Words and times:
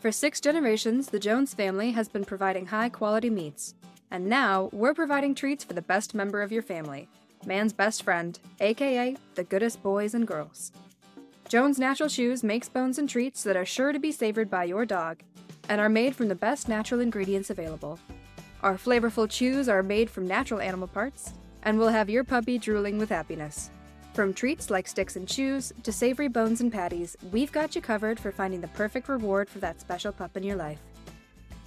For 0.00 0.12
six 0.12 0.40
generations, 0.40 1.08
the 1.08 1.18
Jones 1.18 1.54
family 1.54 1.90
has 1.92 2.08
been 2.08 2.24
providing 2.24 2.66
high 2.66 2.90
quality 2.90 3.30
meats. 3.30 3.74
And 4.10 4.26
now, 4.26 4.68
we're 4.72 4.94
providing 4.94 5.34
treats 5.34 5.64
for 5.64 5.72
the 5.72 5.82
best 5.82 6.14
member 6.14 6.42
of 6.42 6.52
your 6.52 6.62
family 6.62 7.08
man's 7.44 7.72
best 7.72 8.02
friend, 8.02 8.38
aka 8.60 9.16
the 9.34 9.44
goodest 9.44 9.82
boys 9.82 10.14
and 10.14 10.26
girls. 10.26 10.72
Jones 11.48 11.78
Natural 11.78 12.08
Chews 12.08 12.42
makes 12.42 12.68
bones 12.68 12.98
and 12.98 13.08
treats 13.08 13.44
that 13.44 13.56
are 13.56 13.64
sure 13.64 13.92
to 13.92 14.00
be 14.00 14.10
savored 14.10 14.50
by 14.50 14.64
your 14.64 14.84
dog 14.84 15.22
and 15.68 15.80
are 15.80 15.88
made 15.88 16.16
from 16.16 16.28
the 16.28 16.34
best 16.34 16.68
natural 16.68 17.00
ingredients 17.00 17.50
available. 17.50 18.00
Our 18.62 18.74
flavorful 18.74 19.30
chews 19.30 19.68
are 19.68 19.82
made 19.82 20.10
from 20.10 20.26
natural 20.26 20.60
animal 20.60 20.88
parts 20.88 21.34
and 21.62 21.78
will 21.78 21.88
have 21.88 22.10
your 22.10 22.24
puppy 22.24 22.58
drooling 22.58 22.98
with 22.98 23.10
happiness. 23.10 23.70
From 24.16 24.32
treats 24.32 24.70
like 24.70 24.88
sticks 24.88 25.16
and 25.16 25.28
chews 25.28 25.74
to 25.82 25.92
savory 25.92 26.28
bones 26.28 26.62
and 26.62 26.72
patties, 26.72 27.18
we've 27.32 27.52
got 27.52 27.76
you 27.76 27.82
covered 27.82 28.18
for 28.18 28.32
finding 28.32 28.62
the 28.62 28.68
perfect 28.68 29.10
reward 29.10 29.46
for 29.46 29.58
that 29.58 29.78
special 29.78 30.10
pup 30.10 30.38
in 30.38 30.42
your 30.42 30.56
life. 30.56 30.78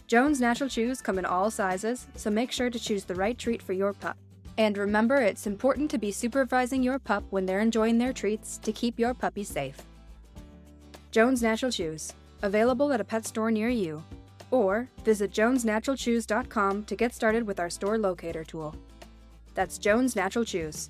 Jones 0.08 0.42
Natural 0.42 0.68
Chews 0.68 1.00
come 1.00 1.20
in 1.20 1.26
all 1.26 1.52
sizes, 1.52 2.08
so 2.16 2.32
make 2.32 2.52
sure 2.52 2.72
to 2.72 2.80
choose 2.80 3.04
the 3.04 3.14
right 3.14 3.38
treat 3.38 3.62
for 3.62 3.74
your 3.74 3.94
pup. 3.94 4.18
And 4.58 4.80
remember, 4.80 5.18
it's 5.18 5.46
important 5.46 5.92
to 5.92 6.00
be 6.00 6.12
supervising 6.12 6.82
your 6.82 6.98
pup 6.98 7.24
when 7.30 7.46
they're 7.46 7.60
enjoying 7.60 8.00
their 8.00 8.14
treats 8.14 8.58
to 8.64 8.74
keep 8.74 8.98
your 8.98 9.14
puppy 9.14 9.44
safe. 9.44 9.78
Jones 11.12 11.44
Natural 11.44 11.72
Chews, 11.72 12.14
available 12.42 12.92
at 12.92 13.00
a 13.00 13.04
pet 13.04 13.28
store 13.28 13.52
near 13.52 13.70
you. 13.70 14.04
Or 14.50 14.90
visit 15.06 15.32
jonesnaturalchews.com 15.32 16.86
to 16.86 16.96
get 16.96 17.14
started 17.14 17.46
with 17.46 17.60
our 17.60 17.70
store 17.70 18.00
locator 18.00 18.44
tool. 18.44 18.76
That's 19.54 19.78
Jones 19.78 20.16
Natural 20.16 20.46
Chews, 20.46 20.90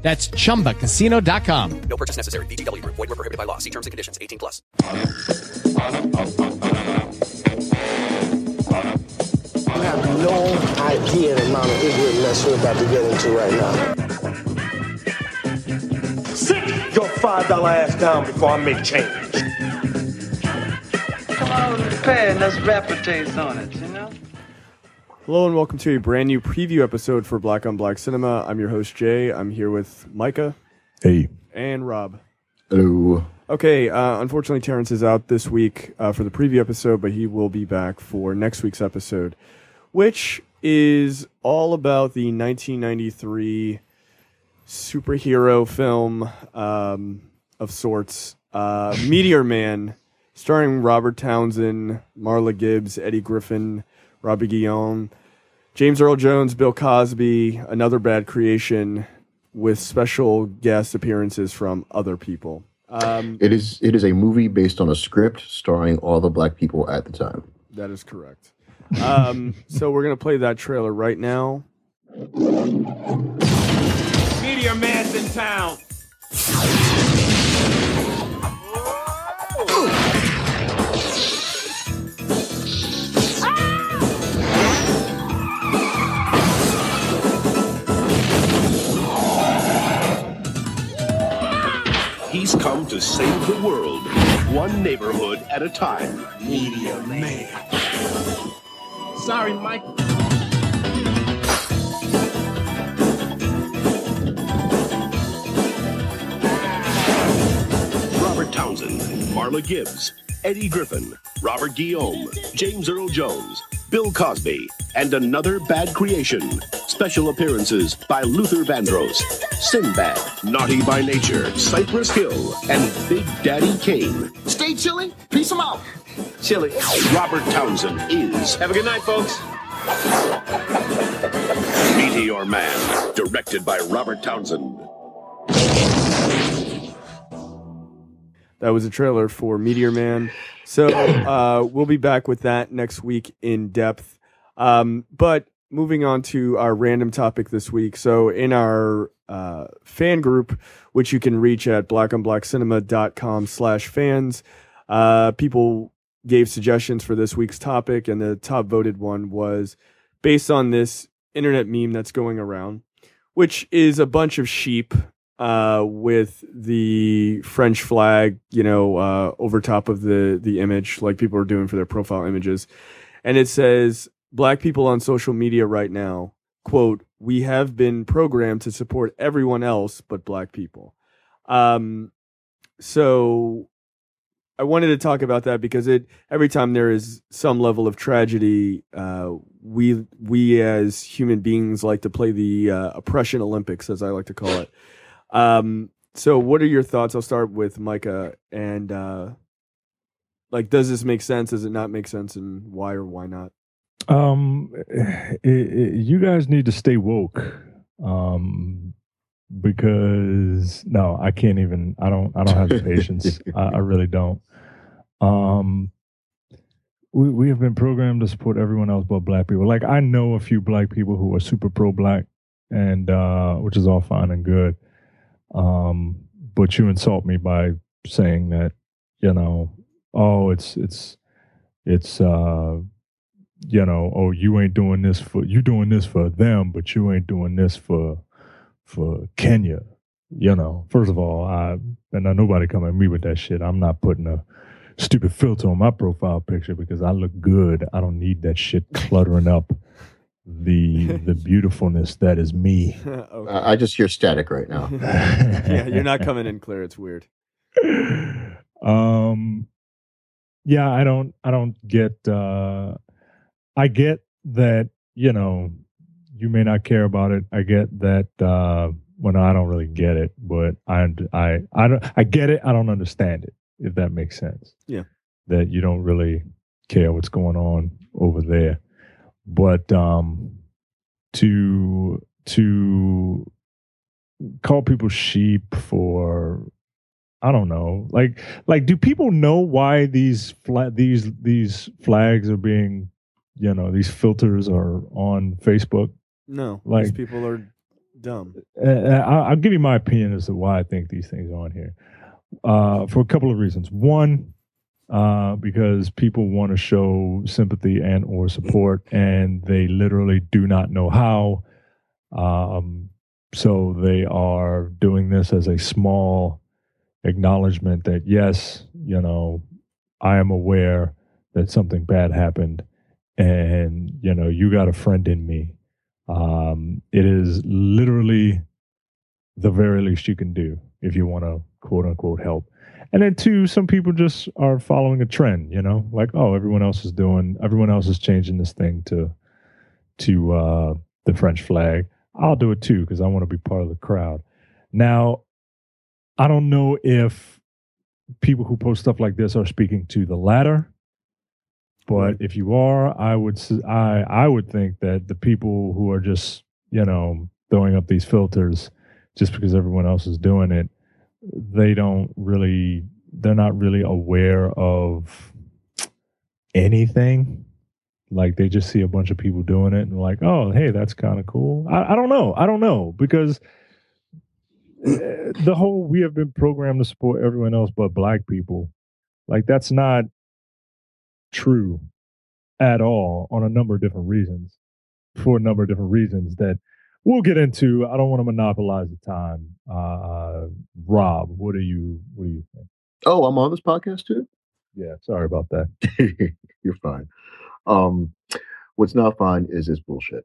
That's 0.00 0.28
chumbacasino.com. 0.28 1.80
No 1.82 1.96
purchase 1.96 2.16
necessary. 2.16 2.46
VGW 2.46 2.82
Group. 2.82 2.94
Void 2.96 3.10
were 3.10 3.16
prohibited 3.16 3.36
by 3.36 3.44
law. 3.44 3.58
See 3.58 3.70
terms 3.70 3.86
and 3.86 3.90
conditions. 3.90 4.16
18 4.20 4.38
plus. 4.38 4.62
You 9.66 9.82
have 9.84 10.18
no 10.18 10.44
idea 10.84 11.34
the 11.34 11.46
amount 11.46 11.66
of 11.70 11.82
ignorant 11.84 12.16
mess 12.22 12.46
we're 12.46 12.54
about 12.54 12.76
to 12.78 12.84
get 12.86 13.04
into 13.04 13.30
right 13.36 13.52
now. 13.52 13.94
Sit 16.34 16.94
your 16.94 17.08
five 17.18 17.48
dollar 17.48 17.70
ass 17.70 17.94
down 17.96 18.24
before 18.24 18.50
I 18.50 18.56
make 18.64 18.82
change. 18.84 19.32
Come 21.36 21.50
on 21.50 21.72
with 21.72 21.90
the 21.90 22.00
pad 22.02 22.28
and 22.30 22.40
let's 22.40 22.58
rapper 22.60 22.96
taste 23.02 23.36
on 23.36 23.58
it, 23.58 23.74
you 23.74 23.80
know? 23.80 23.87
Hello 25.28 25.44
and 25.44 25.54
welcome 25.54 25.76
to 25.76 25.94
a 25.94 26.00
brand 26.00 26.26
new 26.28 26.40
preview 26.40 26.82
episode 26.82 27.26
for 27.26 27.38
Black 27.38 27.66
on 27.66 27.76
Black 27.76 27.98
Cinema. 27.98 28.46
I'm 28.48 28.58
your 28.58 28.70
host 28.70 28.94
Jay. 28.96 29.30
I'm 29.30 29.50
here 29.50 29.70
with 29.70 30.06
Micah 30.10 30.54
Hey. 31.02 31.28
and 31.52 31.86
Rob. 31.86 32.18
Hello. 32.70 33.26
Okay, 33.50 33.90
uh, 33.90 34.22
unfortunately 34.22 34.62
Terrence 34.62 34.90
is 34.90 35.04
out 35.04 35.28
this 35.28 35.46
week 35.46 35.92
uh, 35.98 36.12
for 36.12 36.24
the 36.24 36.30
preview 36.30 36.60
episode, 36.60 37.02
but 37.02 37.12
he 37.12 37.26
will 37.26 37.50
be 37.50 37.66
back 37.66 38.00
for 38.00 38.34
next 38.34 38.62
week's 38.62 38.80
episode, 38.80 39.36
which 39.92 40.40
is 40.62 41.28
all 41.42 41.74
about 41.74 42.14
the 42.14 42.32
1993 42.32 43.80
superhero 44.66 45.68
film 45.68 46.30
um, 46.54 47.20
of 47.60 47.70
sorts, 47.70 48.34
uh, 48.54 48.96
Meteor 49.06 49.44
Man, 49.44 49.94
starring 50.32 50.80
Robert 50.80 51.18
Townsend, 51.18 52.00
Marla 52.18 52.56
Gibbs, 52.56 52.96
Eddie 52.96 53.20
Griffin, 53.20 53.84
Robbie 54.22 54.46
Guillaume, 54.46 55.10
James 55.74 56.00
Earl 56.00 56.16
Jones, 56.16 56.54
Bill 56.54 56.72
Cosby, 56.72 57.56
another 57.68 57.98
bad 57.98 58.26
creation 58.26 59.06
with 59.54 59.78
special 59.78 60.46
guest 60.46 60.94
appearances 60.94 61.52
from 61.52 61.84
other 61.90 62.16
people. 62.16 62.64
Um, 62.88 63.36
It 63.40 63.52
is 63.52 63.78
it 63.82 63.94
is 63.94 64.04
a 64.04 64.12
movie 64.12 64.48
based 64.48 64.80
on 64.80 64.88
a 64.88 64.94
script 64.94 65.42
starring 65.46 65.98
all 65.98 66.20
the 66.20 66.30
black 66.30 66.56
people 66.56 66.88
at 66.90 67.04
the 67.04 67.12
time. 67.12 67.42
that 67.72 67.90
is 67.90 68.02
correct. 68.02 68.52
Um, 69.02 69.54
so 69.68 69.90
we're 69.90 70.02
gonna 70.02 70.16
play 70.16 70.38
that 70.38 70.56
trailer 70.56 70.92
right 70.92 71.18
now. 71.18 71.62
Meteor 74.42 74.74
Man's 74.74 75.14
in 75.14 75.28
town. 75.30 75.76
To 92.98 93.04
save 93.04 93.46
the 93.46 93.62
world, 93.62 94.02
one 94.52 94.82
neighborhood 94.82 95.40
at 95.52 95.62
a 95.62 95.68
time. 95.68 96.26
Meteor 96.40 97.00
Man. 97.06 97.46
Sorry, 99.18 99.52
Mike. 99.52 99.84
Robert 108.20 108.52
Townsend, 108.52 109.00
Marla 109.30 109.64
Gibbs, 109.64 110.14
Eddie 110.42 110.68
Griffin, 110.68 111.16
Robert 111.40 111.76
Guillaume, 111.76 112.28
James 112.52 112.88
Earl 112.88 113.08
Jones, 113.10 113.62
Bill 113.90 114.12
Cosby, 114.12 114.68
and 114.96 115.14
another 115.14 115.58
bad 115.60 115.94
creation. 115.94 116.42
Special 116.88 117.30
appearances 117.30 117.94
by 117.94 118.20
Luther 118.22 118.62
Vandross, 118.62 119.16
Sinbad, 119.54 120.18
Naughty 120.44 120.82
by 120.82 121.00
Nature, 121.00 121.50
Cypress 121.58 122.10
Hill, 122.10 122.54
and 122.68 123.08
Big 123.08 123.24
Daddy 123.42 123.78
Kane. 123.78 124.30
Stay 124.46 124.74
chilly. 124.74 125.14
Peace 125.30 125.48
them 125.48 125.60
out. 125.60 125.80
Chili. 126.42 126.70
Robert 127.14 127.44
Townsend 127.50 128.00
is 128.10 128.56
Have 128.56 128.70
a 128.70 128.74
good 128.74 128.84
night, 128.84 129.02
folks. 129.02 129.38
Meteor 131.96 132.44
Man, 132.44 133.14
directed 133.14 133.64
by 133.64 133.78
Robert 133.88 134.22
Townsend. 134.22 134.78
That 138.60 138.70
was 138.70 138.84
a 138.84 138.90
trailer 138.90 139.28
for 139.28 139.58
Meteor 139.58 139.92
Man. 139.92 140.30
So 140.64 140.88
uh, 140.88 141.62
we'll 141.62 141.86
be 141.86 141.96
back 141.96 142.28
with 142.28 142.40
that 142.40 142.72
next 142.72 143.02
week 143.02 143.34
in 143.40 143.68
depth. 143.68 144.18
Um, 144.56 145.04
but 145.14 145.46
moving 145.70 146.04
on 146.04 146.22
to 146.22 146.58
our 146.58 146.74
random 146.74 147.10
topic 147.10 147.50
this 147.50 147.70
week. 147.72 147.96
So 147.96 148.28
in 148.28 148.52
our 148.52 149.10
uh, 149.28 149.66
fan 149.84 150.20
group, 150.20 150.58
which 150.92 151.12
you 151.12 151.20
can 151.20 151.38
reach 151.38 151.68
at 151.68 151.88
blackonblackcinema.com 151.88 153.46
slash 153.46 153.86
fans, 153.86 154.42
uh, 154.88 155.32
people 155.32 155.92
gave 156.26 156.48
suggestions 156.48 157.04
for 157.04 157.14
this 157.14 157.36
week's 157.36 157.58
topic, 157.58 158.08
and 158.08 158.20
the 158.20 158.36
top 158.36 158.66
voted 158.66 158.98
one 158.98 159.30
was 159.30 159.76
based 160.22 160.50
on 160.50 160.70
this 160.70 161.08
internet 161.34 161.66
meme 161.66 161.92
that's 161.92 162.12
going 162.12 162.38
around, 162.38 162.82
which 163.34 163.68
is 163.70 163.98
a 163.98 164.06
bunch 164.06 164.38
of 164.38 164.48
sheep 164.48 164.94
uh, 165.38 165.84
with 165.86 166.44
the 166.52 167.40
French 167.42 167.82
flag, 167.82 168.38
you 168.50 168.62
know, 168.62 168.96
uh, 168.96 169.34
over 169.38 169.60
top 169.60 169.88
of 169.88 170.02
the 170.02 170.38
the 170.42 170.60
image, 170.60 171.00
like 171.02 171.18
people 171.18 171.38
are 171.38 171.44
doing 171.44 171.66
for 171.68 171.76
their 171.76 171.86
profile 171.86 172.24
images, 172.24 172.66
and 173.24 173.36
it 173.36 173.48
says 173.48 174.08
black 174.32 174.60
people 174.60 174.86
on 174.86 175.00
social 175.00 175.32
media 175.32 175.66
right 175.66 175.90
now 175.90 176.34
quote 176.64 177.02
we 177.18 177.42
have 177.42 177.74
been 177.74 178.04
programmed 178.04 178.60
to 178.60 178.70
support 178.70 179.14
everyone 179.18 179.62
else 179.62 180.02
but 180.02 180.24
black 180.24 180.52
people. 180.52 180.94
Um 181.46 182.12
so 182.80 183.68
i 184.58 184.62
wanted 184.62 184.88
to 184.88 184.96
talk 184.96 185.22
about 185.22 185.44
that 185.44 185.60
because 185.60 185.86
it 185.86 186.06
every 186.30 186.48
time 186.48 186.72
there 186.72 186.90
is 186.90 187.22
some 187.30 187.58
level 187.58 187.86
of 187.86 187.96
tragedy 187.96 188.84
uh 188.92 189.30
we 189.62 190.06
we 190.22 190.60
as 190.62 191.02
human 191.02 191.40
beings 191.40 191.82
like 191.82 192.02
to 192.02 192.10
play 192.10 192.30
the 192.30 192.70
uh, 192.70 192.90
oppression 192.94 193.40
olympics 193.42 193.90
as 193.90 194.02
i 194.02 194.08
like 194.08 194.26
to 194.26 194.34
call 194.34 194.48
it 194.50 194.70
um 195.30 195.90
so 196.14 196.38
what 196.38 196.62
are 196.62 196.66
your 196.66 196.82
thoughts 196.82 197.14
i'll 197.14 197.22
start 197.22 197.50
with 197.50 197.78
micah 197.78 198.34
and 198.50 198.90
uh 198.92 199.28
like 200.50 200.70
does 200.70 200.88
this 200.88 201.04
make 201.04 201.20
sense 201.22 201.50
does 201.50 201.64
it 201.64 201.70
not 201.70 201.90
make 201.90 202.06
sense 202.08 202.34
and 202.36 202.62
why 202.72 202.92
or 202.94 203.04
why 203.04 203.26
not 203.26 203.52
Um, 204.08 204.72
it, 204.88 205.38
it- 205.44 205.94
you 206.06 206.18
guys 206.18 206.48
need 206.48 206.64
to 206.66 206.72
stay 206.72 206.96
woke. 206.96 207.38
Um, 208.02 208.94
because 209.60 210.84
no, 210.86 211.18
I 211.20 211.30
can't 211.30 211.58
even. 211.58 211.94
I 212.00 212.08
don't. 212.10 212.32
I 212.36 212.44
don't 212.44 212.56
have 212.56 212.68
the 212.70 212.80
patience. 212.82 213.40
I, 213.54 213.62
I 213.74 213.78
really 213.78 214.06
don't. 214.06 214.40
Um, 215.20 215.90
we, 217.12 217.28
we 217.30 217.48
have 217.48 217.58
been 217.58 217.74
programmed 217.74 218.20
to 218.20 218.28
support 218.28 218.56
everyone 218.56 218.88
else 218.90 219.04
but 219.08 219.20
black 219.20 219.46
people. 219.48 219.66
Like 219.66 219.84
I 219.84 220.00
know 220.00 220.34
a 220.34 220.40
few 220.40 220.60
black 220.60 220.90
people 220.90 221.16
who 221.16 221.34
are 221.34 221.40
super 221.40 221.68
pro 221.70 221.92
black 221.92 222.24
and 222.70 223.08
uh 223.10 223.56
which 223.56 223.76
is 223.76 223.86
all 223.86 224.00
fine 224.00 224.30
and 224.30 224.44
good. 224.44 224.76
Um 225.54 226.28
but 226.54 226.78
you 226.78 226.88
insult 226.88 227.24
me 227.24 227.36
by 227.36 227.72
saying 228.06 228.50
that, 228.50 228.72
you 229.20 229.32
know, 229.32 229.72
oh 230.14 230.50
it's 230.50 230.76
it's 230.76 231.16
it's 231.84 232.20
uh 232.20 232.78
you 233.66 233.84
know, 233.84 234.12
oh 234.14 234.30
you 234.30 234.60
ain't 234.60 234.74
doing 234.74 235.02
this 235.02 235.20
for 235.20 235.44
you 235.44 235.62
doing 235.62 235.88
this 235.88 236.06
for 236.06 236.28
them, 236.28 236.70
but 236.72 236.94
you 236.94 237.12
ain't 237.12 237.26
doing 237.26 237.56
this 237.56 237.76
for 237.76 238.22
for 238.84 239.28
Kenya. 239.36 239.80
You 240.30 240.54
know, 240.54 240.86
first 240.90 241.10
of 241.10 241.18
all, 241.18 241.44
I 241.44 241.76
and 242.12 242.36
nobody 242.36 242.66
come 242.66 242.86
at 242.86 242.94
me 242.94 243.08
with 243.08 243.22
that 243.22 243.38
shit. 243.38 243.62
I'm 243.62 243.80
not 243.80 244.00
putting 244.00 244.26
a 244.26 244.44
stupid 244.98 245.32
filter 245.32 245.68
on 245.68 245.78
my 245.78 245.90
profile 245.90 246.40
picture 246.40 246.74
because 246.74 247.02
I 247.02 247.12
look 247.12 247.32
good. 247.40 247.84
I 247.92 248.00
don't 248.00 248.18
need 248.18 248.42
that 248.42 248.58
shit 248.58 248.84
cluttering 248.92 249.48
up 249.48 249.72
the 250.48 251.18
the 251.24 251.34
beautifulness 251.34 252.16
that 252.16 252.38
is 252.38 252.54
me. 252.54 252.98
okay. 253.06 253.52
I 253.52 253.72
I 253.72 253.76
just 253.76 253.96
hear 253.96 254.08
static 254.08 254.50
right 254.50 254.68
now. 254.68 254.88
yeah, 254.92 255.86
you're 255.86 256.02
not 256.02 256.20
coming 256.22 256.46
in 256.46 256.60
clear. 256.60 256.82
It's 256.82 256.98
weird. 256.98 257.26
um 258.82 259.66
yeah, 260.64 260.90
I 260.90 261.04
don't 261.04 261.34
I 261.44 261.50
don't 261.50 261.76
get 261.86 262.16
uh 262.26 262.94
I 263.76 263.88
get 263.88 264.20
that, 264.46 264.90
you 265.14 265.32
know, 265.32 265.70
you 266.34 266.48
may 266.48 266.64
not 266.64 266.84
care 266.84 267.04
about 267.04 267.30
it. 267.30 267.44
I 267.52 267.62
get 267.62 267.96
that 268.00 268.28
uh 268.40 268.92
well 269.18 269.34
no, 269.34 269.42
I 269.42 269.52
don't 269.52 269.68
really 269.68 269.86
get 269.86 270.16
it, 270.16 270.32
but 270.38 270.76
I 270.86 271.06
I 271.32 271.58
I 271.74 271.88
don't 271.88 272.04
I 272.16 272.24
get 272.24 272.50
it, 272.50 272.60
I 272.64 272.72
don't 272.72 272.90
understand 272.90 273.44
it, 273.44 273.54
if 273.78 273.94
that 273.96 274.12
makes 274.12 274.38
sense. 274.38 274.74
Yeah. 274.86 275.04
That 275.46 275.68
you 275.70 275.80
don't 275.80 276.02
really 276.02 276.42
care 276.88 277.12
what's 277.12 277.28
going 277.28 277.56
on 277.56 277.90
over 278.14 278.40
there. 278.40 278.80
But 279.48 279.90
um 279.92 280.58
to 281.34 282.24
to 282.46 283.50
call 284.62 284.82
people 284.82 285.08
sheep 285.08 285.74
for 285.74 286.62
I 287.42 287.52
don't 287.52 287.68
know. 287.68 288.06
Like 288.10 288.40
like 288.66 288.86
do 288.86 288.96
people 288.96 289.30
know 289.30 289.58
why 289.60 290.06
these 290.06 290.52
fla- 290.64 290.90
these 290.90 291.32
these 291.40 291.88
flags 292.02 292.50
are 292.50 292.56
being, 292.56 293.10
you 293.56 293.72
know, 293.74 293.90
these 293.90 294.10
filters 294.10 294.68
are 294.68 295.02
on 295.12 295.56
Facebook? 295.62 296.10
No, 296.46 296.80
Like- 296.84 297.04
these 297.04 297.12
people 297.12 297.44
are 297.46 297.66
dumb. 298.20 298.54
Uh, 298.84 298.88
I'll, 298.90 299.42
I'll 299.50 299.56
give 299.56 299.72
you 299.72 299.78
my 299.78 299.94
opinion 299.96 300.32
as 300.34 300.46
to 300.46 300.54
why 300.54 300.78
I 300.80 300.82
think 300.82 301.08
these 301.08 301.28
things 301.28 301.50
are 301.50 301.56
on 301.56 301.70
here. 301.70 301.94
Uh, 302.64 303.06
for 303.06 303.20
a 303.20 303.24
couple 303.24 303.50
of 303.52 303.58
reasons. 303.58 303.90
One, 303.92 304.54
uh, 305.10 305.56
because 305.56 306.10
people 306.10 306.48
want 306.48 306.70
to 306.70 306.76
show 306.76 307.42
sympathy 307.46 308.00
and 308.00 308.24
or 308.24 308.48
support, 308.48 309.02
and 309.12 309.62
they 309.64 309.88
literally 309.88 310.40
do 310.40 310.66
not 310.66 310.90
know 310.90 311.08
how. 311.08 311.64
Um, 312.36 313.10
so 313.54 313.96
they 313.98 314.24
are 314.24 314.92
doing 315.00 315.30
this 315.30 315.52
as 315.52 315.66
a 315.66 315.78
small 315.78 316.60
acknowledgement 317.24 318.04
that 318.04 318.24
yes, 318.26 318.84
you 318.94 319.20
know, 319.20 319.62
I 320.20 320.36
am 320.36 320.50
aware 320.50 321.14
that 321.54 321.70
something 321.70 322.04
bad 322.04 322.32
happened, 322.32 322.84
and 323.38 324.10
you 324.20 324.34
know, 324.34 324.48
you 324.48 324.70
got 324.70 324.88
a 324.88 324.92
friend 324.92 325.26
in 325.26 325.46
me. 325.46 325.74
Um, 326.28 327.00
it 327.12 327.24
is 327.24 327.62
literally 327.64 328.60
the 329.56 329.70
very 329.70 330.02
least 330.02 330.28
you 330.28 330.36
can 330.36 330.52
do 330.52 330.78
if 331.00 331.16
you 331.16 331.26
want 331.26 331.44
to 331.44 331.62
quote 331.80 332.04
unquote 332.04 332.42
help. 332.42 332.66
And 333.12 333.22
then 333.22 333.34
two, 333.34 333.66
some 333.66 333.86
people 333.86 334.12
just 334.12 334.48
are 334.56 334.78
following 334.78 335.22
a 335.22 335.26
trend, 335.26 335.72
you 335.72 335.80
know, 335.80 336.06
like, 336.12 336.30
oh, 336.34 336.54
everyone 336.54 336.82
else 336.82 337.04
is 337.04 337.12
doing, 337.12 337.56
everyone 337.62 337.90
else 337.90 338.06
is 338.06 338.18
changing 338.18 338.58
this 338.58 338.72
thing 338.72 339.02
to, 339.06 339.30
to 340.18 340.52
uh, 340.52 340.94
the 341.24 341.34
French 341.34 341.62
flag. 341.62 342.06
I'll 342.34 342.56
do 342.56 342.70
it 342.70 342.82
too 342.82 343.00
because 343.00 343.20
I 343.20 343.26
want 343.26 343.42
to 343.42 343.46
be 343.46 343.56
part 343.56 343.82
of 343.82 343.88
the 343.88 343.96
crowd. 343.96 344.42
Now, 344.92 345.42
I 346.36 346.48
don't 346.48 346.68
know 346.68 346.98
if 347.02 347.58
people 348.40 348.64
who 348.64 348.76
post 348.76 349.00
stuff 349.00 349.20
like 349.20 349.36
this 349.36 349.56
are 349.56 349.66
speaking 349.66 350.06
to 350.06 350.26
the 350.26 350.36
latter, 350.36 350.92
but 352.06 352.36
if 352.40 352.56
you 352.56 352.74
are, 352.74 353.18
I 353.20 353.34
would 353.36 353.60
I 353.86 354.24
I 354.28 354.48
would 354.48 354.70
think 354.70 355.00
that 355.00 355.28
the 355.28 355.34
people 355.34 355.92
who 355.94 356.10
are 356.10 356.20
just 356.20 356.62
you 356.90 357.04
know 357.04 357.48
throwing 357.70 357.96
up 357.96 358.06
these 358.06 358.24
filters 358.24 358.90
just 359.36 359.52
because 359.52 359.74
everyone 359.74 360.06
else 360.06 360.26
is 360.26 360.38
doing 360.38 360.72
it, 360.72 360.88
they 361.42 361.94
don't 361.94 362.32
really 362.36 363.04
they're 363.32 363.54
not 363.54 363.78
really 363.78 364.02
aware 364.02 364.70
of 364.72 365.52
anything. 366.74 367.64
Like 368.30 368.56
they 368.56 368.68
just 368.68 368.90
see 368.90 369.00
a 369.00 369.08
bunch 369.08 369.30
of 369.30 369.38
people 369.38 369.62
doing 369.62 369.94
it 369.94 370.08
and 370.08 370.20
like, 370.20 370.42
oh, 370.42 370.70
hey, 370.70 370.90
that's 370.90 371.14
kind 371.14 371.38
of 371.38 371.46
cool. 371.46 371.86
I, 371.88 372.12
I 372.12 372.14
don't 372.14 372.28
know. 372.28 372.54
I 372.56 372.66
don't 372.66 372.80
know 372.80 373.14
because 373.16 373.58
uh, 375.06 375.52
the 375.64 375.74
whole 375.76 376.06
we 376.06 376.20
have 376.22 376.34
been 376.34 376.52
programmed 376.52 377.00
to 377.00 377.04
support 377.04 377.42
everyone 377.44 377.74
else 377.74 377.90
but 377.94 378.08
black 378.08 378.46
people. 378.46 378.90
Like 379.46 379.64
that's 379.66 379.90
not 379.90 380.24
true 381.52 382.00
at 382.80 383.00
all 383.00 383.48
on 383.50 383.62
a 383.62 383.68
number 383.68 383.94
of 383.94 384.00
different 384.00 384.28
reasons. 384.28 384.76
For 385.36 385.56
a 385.56 385.60
number 385.60 385.84
of 385.84 385.88
different 385.88 386.10
reasons 386.10 386.56
that 386.56 386.80
we'll 387.24 387.42
get 387.42 387.56
into. 387.56 388.06
I 388.06 388.16
don't 388.16 388.30
want 388.30 388.40
to 388.40 388.44
monopolize 388.44 389.08
the 389.08 389.18
time. 389.24 389.74
Uh, 389.90 390.66
Rob, 391.08 391.48
what 391.56 391.72
do 391.72 391.80
you 391.80 392.20
what 392.34 392.44
do 392.44 392.50
you 392.50 392.64
think? 392.74 392.86
Oh, 393.26 393.44
I'm 393.44 393.58
on 393.58 393.70
this 393.70 393.80
podcast 393.80 394.26
too. 394.26 394.46
Yeah, 394.94 395.14
sorry 395.22 395.46
about 395.46 395.66
that. 395.70 395.88
You're 396.82 396.96
fine. 396.96 397.26
Um, 397.86 398.32
what's 398.96 399.14
not 399.14 399.38
fine 399.38 399.66
is 399.70 399.86
this 399.86 400.00
bullshit. 400.00 400.44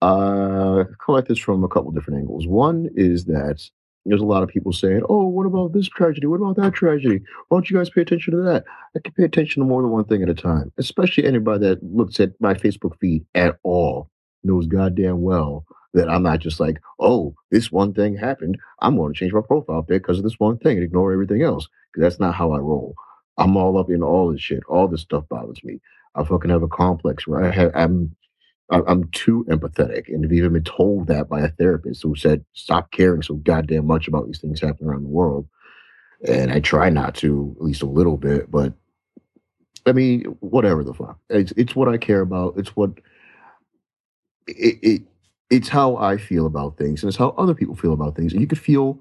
Uh, 0.00 0.84
collect 1.04 1.28
this 1.28 1.38
from 1.38 1.64
a 1.64 1.68
couple 1.68 1.90
different 1.90 2.20
angles. 2.20 2.46
One 2.46 2.88
is 2.94 3.26
that 3.26 3.60
there's 4.06 4.22
a 4.22 4.26
lot 4.26 4.42
of 4.42 4.48
people 4.48 4.72
saying, 4.72 5.02
"Oh, 5.08 5.26
what 5.26 5.44
about 5.44 5.72
this 5.72 5.88
tragedy? 5.88 6.26
What 6.26 6.40
about 6.40 6.56
that 6.56 6.72
tragedy? 6.72 7.20
Why 7.48 7.56
don't 7.56 7.68
you 7.68 7.76
guys 7.76 7.90
pay 7.90 8.02
attention 8.02 8.34
to 8.34 8.42
that?" 8.42 8.64
I 8.96 9.00
can 9.00 9.12
pay 9.12 9.24
attention 9.24 9.60
to 9.60 9.68
more 9.68 9.82
than 9.82 9.90
one 9.90 10.04
thing 10.04 10.22
at 10.22 10.28
a 10.28 10.34
time. 10.34 10.72
Especially 10.78 11.24
anybody 11.24 11.66
that 11.66 11.82
looks 11.82 12.20
at 12.20 12.30
my 12.40 12.54
Facebook 12.54 12.96
feed 13.00 13.26
at 13.34 13.56
all 13.64 14.08
knows 14.44 14.66
goddamn 14.66 15.20
well 15.20 15.66
that 15.94 16.08
I'm 16.08 16.22
not 16.22 16.40
just 16.40 16.60
like, 16.60 16.80
"Oh, 16.98 17.34
this 17.50 17.72
one 17.72 17.92
thing 17.94 18.16
happened. 18.16 18.58
I'm 18.80 18.96
going 18.96 19.12
to 19.12 19.18
change 19.18 19.32
my 19.32 19.40
profile 19.40 19.82
pic 19.82 20.02
because 20.02 20.18
of 20.18 20.24
this 20.24 20.38
one 20.38 20.58
thing 20.58 20.76
and 20.76 20.84
ignore 20.84 21.12
everything 21.12 21.42
else." 21.42 21.68
Because 21.92 22.02
that's 22.02 22.20
not 22.20 22.34
how 22.34 22.52
I 22.52 22.58
roll. 22.58 22.94
I'm 23.38 23.56
all 23.56 23.78
up 23.78 23.90
in 23.90 24.02
all 24.02 24.32
this 24.32 24.40
shit. 24.40 24.62
All 24.68 24.88
this 24.88 25.00
stuff 25.02 25.28
bothers 25.28 25.62
me. 25.64 25.80
I 26.14 26.24
fucking 26.24 26.50
have 26.50 26.62
a 26.62 26.68
complex 26.68 27.26
where 27.26 27.42
I 27.44 27.50
have, 27.50 27.72
I'm 27.74 28.14
I'm 28.70 29.08
too 29.10 29.44
empathetic, 29.48 30.08
and 30.08 30.22
have 30.22 30.32
even 30.32 30.52
been 30.52 30.62
told 30.62 31.08
that 31.08 31.28
by 31.28 31.40
a 31.40 31.48
therapist 31.48 32.02
who 32.02 32.14
said, 32.14 32.44
"Stop 32.52 32.92
caring 32.92 33.22
so 33.22 33.34
goddamn 33.34 33.86
much 33.86 34.06
about 34.06 34.26
these 34.26 34.40
things 34.40 34.60
happening 34.60 34.88
around 34.88 35.02
the 35.02 35.08
world." 35.08 35.48
And 36.26 36.52
I 36.52 36.60
try 36.60 36.90
not 36.90 37.14
to, 37.16 37.56
at 37.58 37.64
least 37.64 37.82
a 37.82 37.86
little 37.86 38.16
bit, 38.16 38.50
but 38.50 38.74
I 39.86 39.92
mean, 39.92 40.24
whatever 40.40 40.84
the 40.84 40.94
fuck. 40.94 41.18
It's 41.30 41.52
it's 41.56 41.74
what 41.74 41.88
I 41.88 41.96
care 41.96 42.20
about. 42.20 42.58
It's 42.58 42.76
what 42.76 42.92
it 44.46 45.02
it's 45.50 45.68
how 45.68 45.96
I 45.96 46.16
feel 46.16 46.46
about 46.46 46.76
things, 46.78 47.02
and 47.02 47.08
it's 47.08 47.18
how 47.18 47.30
other 47.36 47.54
people 47.54 47.74
feel 47.74 47.92
about 47.92 48.16
things. 48.16 48.32
And 48.32 48.40
you 48.40 48.46
could 48.46 48.58
feel, 48.58 48.98